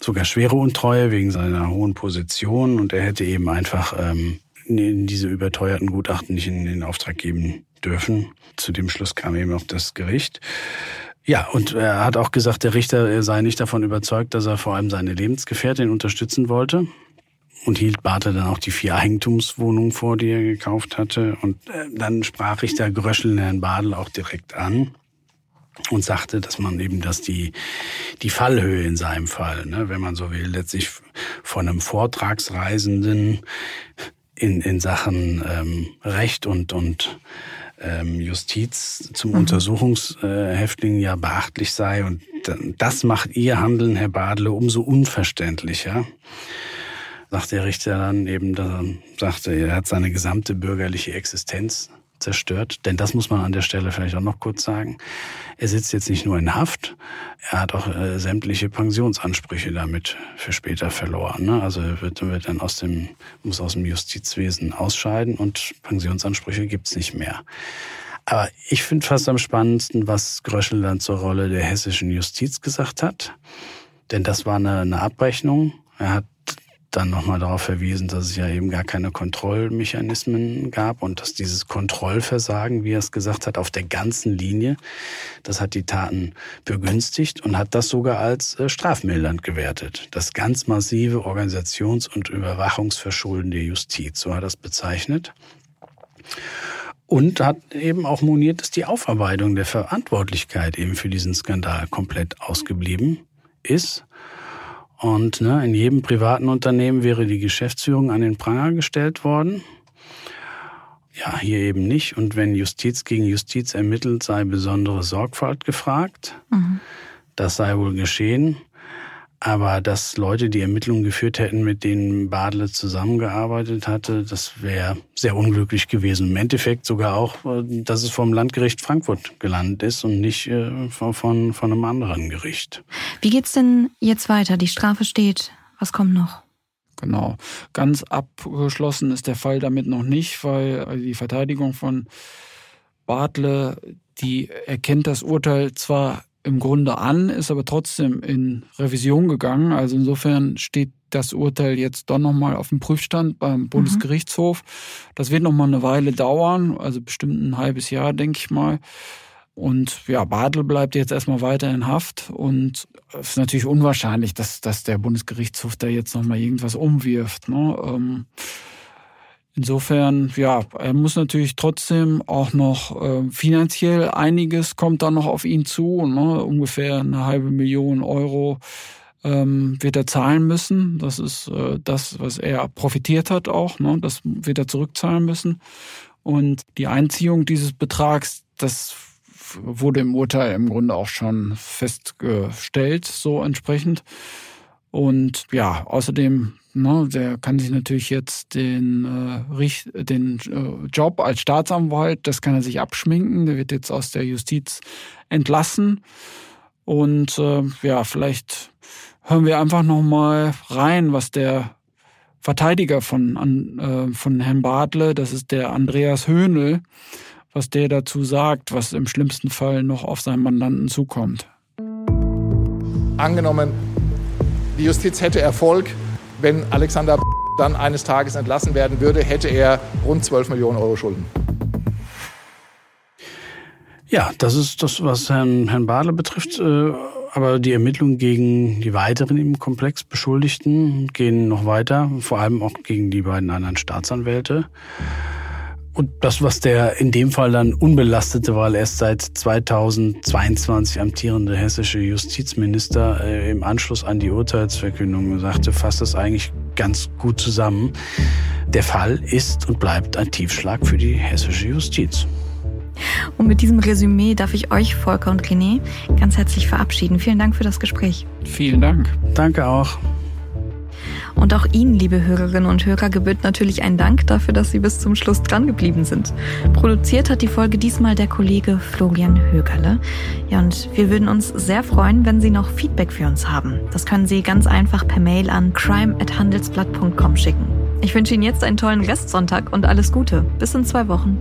[0.01, 5.91] Sogar schwere Untreue wegen seiner hohen Position und er hätte eben einfach ähm, diese überteuerten
[5.91, 8.33] Gutachten nicht in den Auftrag geben dürfen.
[8.57, 10.41] Zu dem Schluss kam eben auch das Gericht.
[11.25, 14.77] Ja, und er hat auch gesagt, der Richter sei nicht davon überzeugt, dass er vor
[14.77, 16.87] allem seine Lebensgefährtin unterstützen wollte
[17.65, 21.37] und hielt Barthe dann auch die vier Eigentumswohnungen vor, die er gekauft hatte.
[21.43, 24.95] Und äh, dann sprach Richter Gröschel Herrn Badel auch direkt an
[25.91, 27.53] und sagte, dass man eben, dass die,
[28.21, 30.91] die Fallhöhe in seinem Fall, ne, wenn man so will, letztlich
[31.43, 33.41] von einem Vortragsreisenden
[34.35, 37.21] in, in Sachen ähm, Recht und, und
[37.81, 39.39] ähm, Justiz zum mhm.
[39.39, 42.05] Untersuchungshäftling ja beachtlich sei.
[42.05, 42.23] Und
[42.79, 46.07] das macht ihr Handeln, Herr Badle, umso unverständlicher
[47.33, 52.85] sagt der Richter dann eben, sagte, er hat seine gesamte bürgerliche Existenz zerstört.
[52.85, 54.99] Denn das muss man an der Stelle vielleicht auch noch kurz sagen.
[55.57, 56.95] Er sitzt jetzt nicht nur in Haft,
[57.51, 61.47] er hat auch äh, sämtliche Pensionsansprüche damit für später verloren.
[61.47, 61.63] Ne?
[61.63, 63.09] Also er wird, wird dann aus dem,
[63.43, 67.41] muss aus dem Justizwesen ausscheiden und Pensionsansprüche gibt's nicht mehr.
[68.27, 73.03] Aber ich finde fast am spannendsten, was Gröschel dann zur Rolle der hessischen Justiz gesagt
[73.03, 73.33] hat.
[74.11, 75.73] Denn das war eine, eine Abrechnung.
[75.99, 76.25] Er hat
[76.93, 81.67] dann nochmal darauf verwiesen, dass es ja eben gar keine Kontrollmechanismen gab und dass dieses
[81.67, 84.77] Kontrollversagen, wie er es gesagt hat, auf der ganzen Linie,
[85.43, 86.35] das hat die Taten
[86.65, 90.09] begünstigt und hat das sogar als äh, strafmildernd gewertet.
[90.11, 95.33] Das ganz massive Organisations- und Überwachungsverschulden der Justiz, so hat er es bezeichnet.
[97.07, 102.41] Und hat eben auch moniert, dass die Aufarbeitung der Verantwortlichkeit eben für diesen Skandal komplett
[102.41, 103.21] ausgeblieben
[103.63, 104.05] ist
[105.03, 109.65] und ne, in jedem privaten Unternehmen wäre die Geschäftsführung an den Pranger gestellt worden.
[111.13, 112.17] Ja, hier eben nicht.
[112.17, 116.37] Und wenn Justiz gegen Justiz ermittelt, sei besondere Sorgfalt gefragt.
[116.51, 116.81] Mhm.
[117.35, 118.59] Das sei wohl geschehen.
[119.45, 125.35] Aber dass Leute die Ermittlungen geführt hätten, mit denen Badle zusammengearbeitet hatte, das wäre sehr
[125.35, 126.31] unglücklich gewesen.
[126.31, 130.89] Im Endeffekt sogar auch, äh, dass es vom Landgericht Frankfurt gelandet ist und nicht äh,
[130.91, 132.85] von, von, von einem anderen Gericht.
[133.21, 134.57] Wie geht's denn jetzt weiter?
[134.57, 135.51] Die Strafe steht.
[135.81, 136.45] Was kommt noch?
[137.01, 137.37] Genau.
[137.73, 142.07] Ganz abgeschlossen ist der Fall damit noch nicht, weil die Verteidigung von
[143.07, 143.77] Bartle,
[144.21, 149.73] die erkennt das Urteil zwar im Grunde an, ist aber trotzdem in Revision gegangen.
[149.73, 154.63] Also insofern steht das Urteil jetzt doch nochmal auf dem Prüfstand beim Bundesgerichtshof.
[155.15, 158.81] Das wird nochmal eine Weile dauern, also bestimmt ein halbes Jahr, denke ich mal.
[159.55, 164.63] Und ja, Badl bleibt jetzt erstmal weiter in Haft und es ist natürlich unwahrscheinlich, dass,
[164.63, 167.51] dass der Bundesgerichtshof da jetzt nochmal irgendwas umwirft.
[167.51, 167.77] Ne?
[167.85, 168.27] Ähm,
[169.55, 175.45] Insofern, ja, er muss natürlich trotzdem auch noch äh, finanziell einiges kommt da noch auf
[175.45, 176.07] ihn zu.
[176.07, 176.43] Ne?
[176.43, 178.59] Ungefähr eine halbe Million Euro
[179.25, 180.99] ähm, wird er zahlen müssen.
[180.99, 183.79] Das ist äh, das, was er profitiert hat auch.
[183.79, 183.99] Ne?
[184.01, 185.61] Das wird er zurückzahlen müssen.
[186.23, 188.95] Und die Einziehung dieses Betrags, das
[189.61, 194.03] wurde im Urteil im Grunde auch schon festgestellt, so entsprechend.
[194.93, 201.41] Und ja, außerdem Ne, der kann sich natürlich jetzt den, äh, den äh, Job als
[201.41, 203.45] Staatsanwalt, das kann er sich abschminken.
[203.45, 204.81] Der wird jetzt aus der Justiz
[205.29, 206.01] entlassen.
[206.87, 208.73] Und äh, ja, vielleicht
[209.21, 211.77] hören wir einfach nochmal rein, was der
[212.41, 216.81] Verteidiger von, äh, von Herrn Bartle, das ist der Andreas Höhnel,
[217.53, 221.47] was der dazu sagt, was im schlimmsten Fall noch auf seinen Mandanten zukommt.
[223.19, 223.71] Angenommen,
[224.79, 225.91] die Justiz hätte Erfolg,
[226.41, 227.19] wenn Alexander
[227.59, 231.25] dann eines Tages entlassen werden würde, hätte er rund 12 Millionen Euro Schulden.
[234.09, 236.59] Ja, das ist das, was Herrn, Herrn Badler betrifft.
[236.59, 236.93] Äh,
[237.35, 242.75] aber die Ermittlungen gegen die weiteren im Komplex Beschuldigten gehen noch weiter, vor allem auch
[242.85, 244.67] gegen die beiden anderen Staatsanwälte.
[245.95, 251.99] Und das, was der in dem Fall dann unbelastete, weil erst seit 2022 amtierende hessische
[251.99, 257.93] Justizminister äh, im Anschluss an die Urteilsverkündung sagte, fasst das eigentlich ganz gut zusammen.
[258.69, 262.27] Der Fall ist und bleibt ein Tiefschlag für die hessische Justiz.
[263.37, 265.81] Und mit diesem Resümee darf ich euch, Volker und René,
[266.19, 267.19] ganz herzlich verabschieden.
[267.19, 268.27] Vielen Dank für das Gespräch.
[268.45, 269.09] Vielen Dank.
[269.35, 269.99] Danke auch.
[271.35, 274.99] Und auch Ihnen, liebe Hörerinnen und Hörer, gebührt natürlich ein Dank dafür, dass Sie bis
[274.99, 276.33] zum Schluss dran geblieben sind.
[276.73, 279.99] Produziert hat die Folge diesmal der Kollege Florian Högerle.
[280.49, 283.81] Ja, und wir würden uns sehr freuen, wenn Sie noch Feedback für uns haben.
[283.93, 287.67] Das können Sie ganz einfach per Mail an crime@handelsblatt.com schicken.
[288.01, 290.45] Ich wünsche Ihnen jetzt einen tollen Restsonntag und alles Gute.
[290.59, 291.39] Bis in zwei Wochen.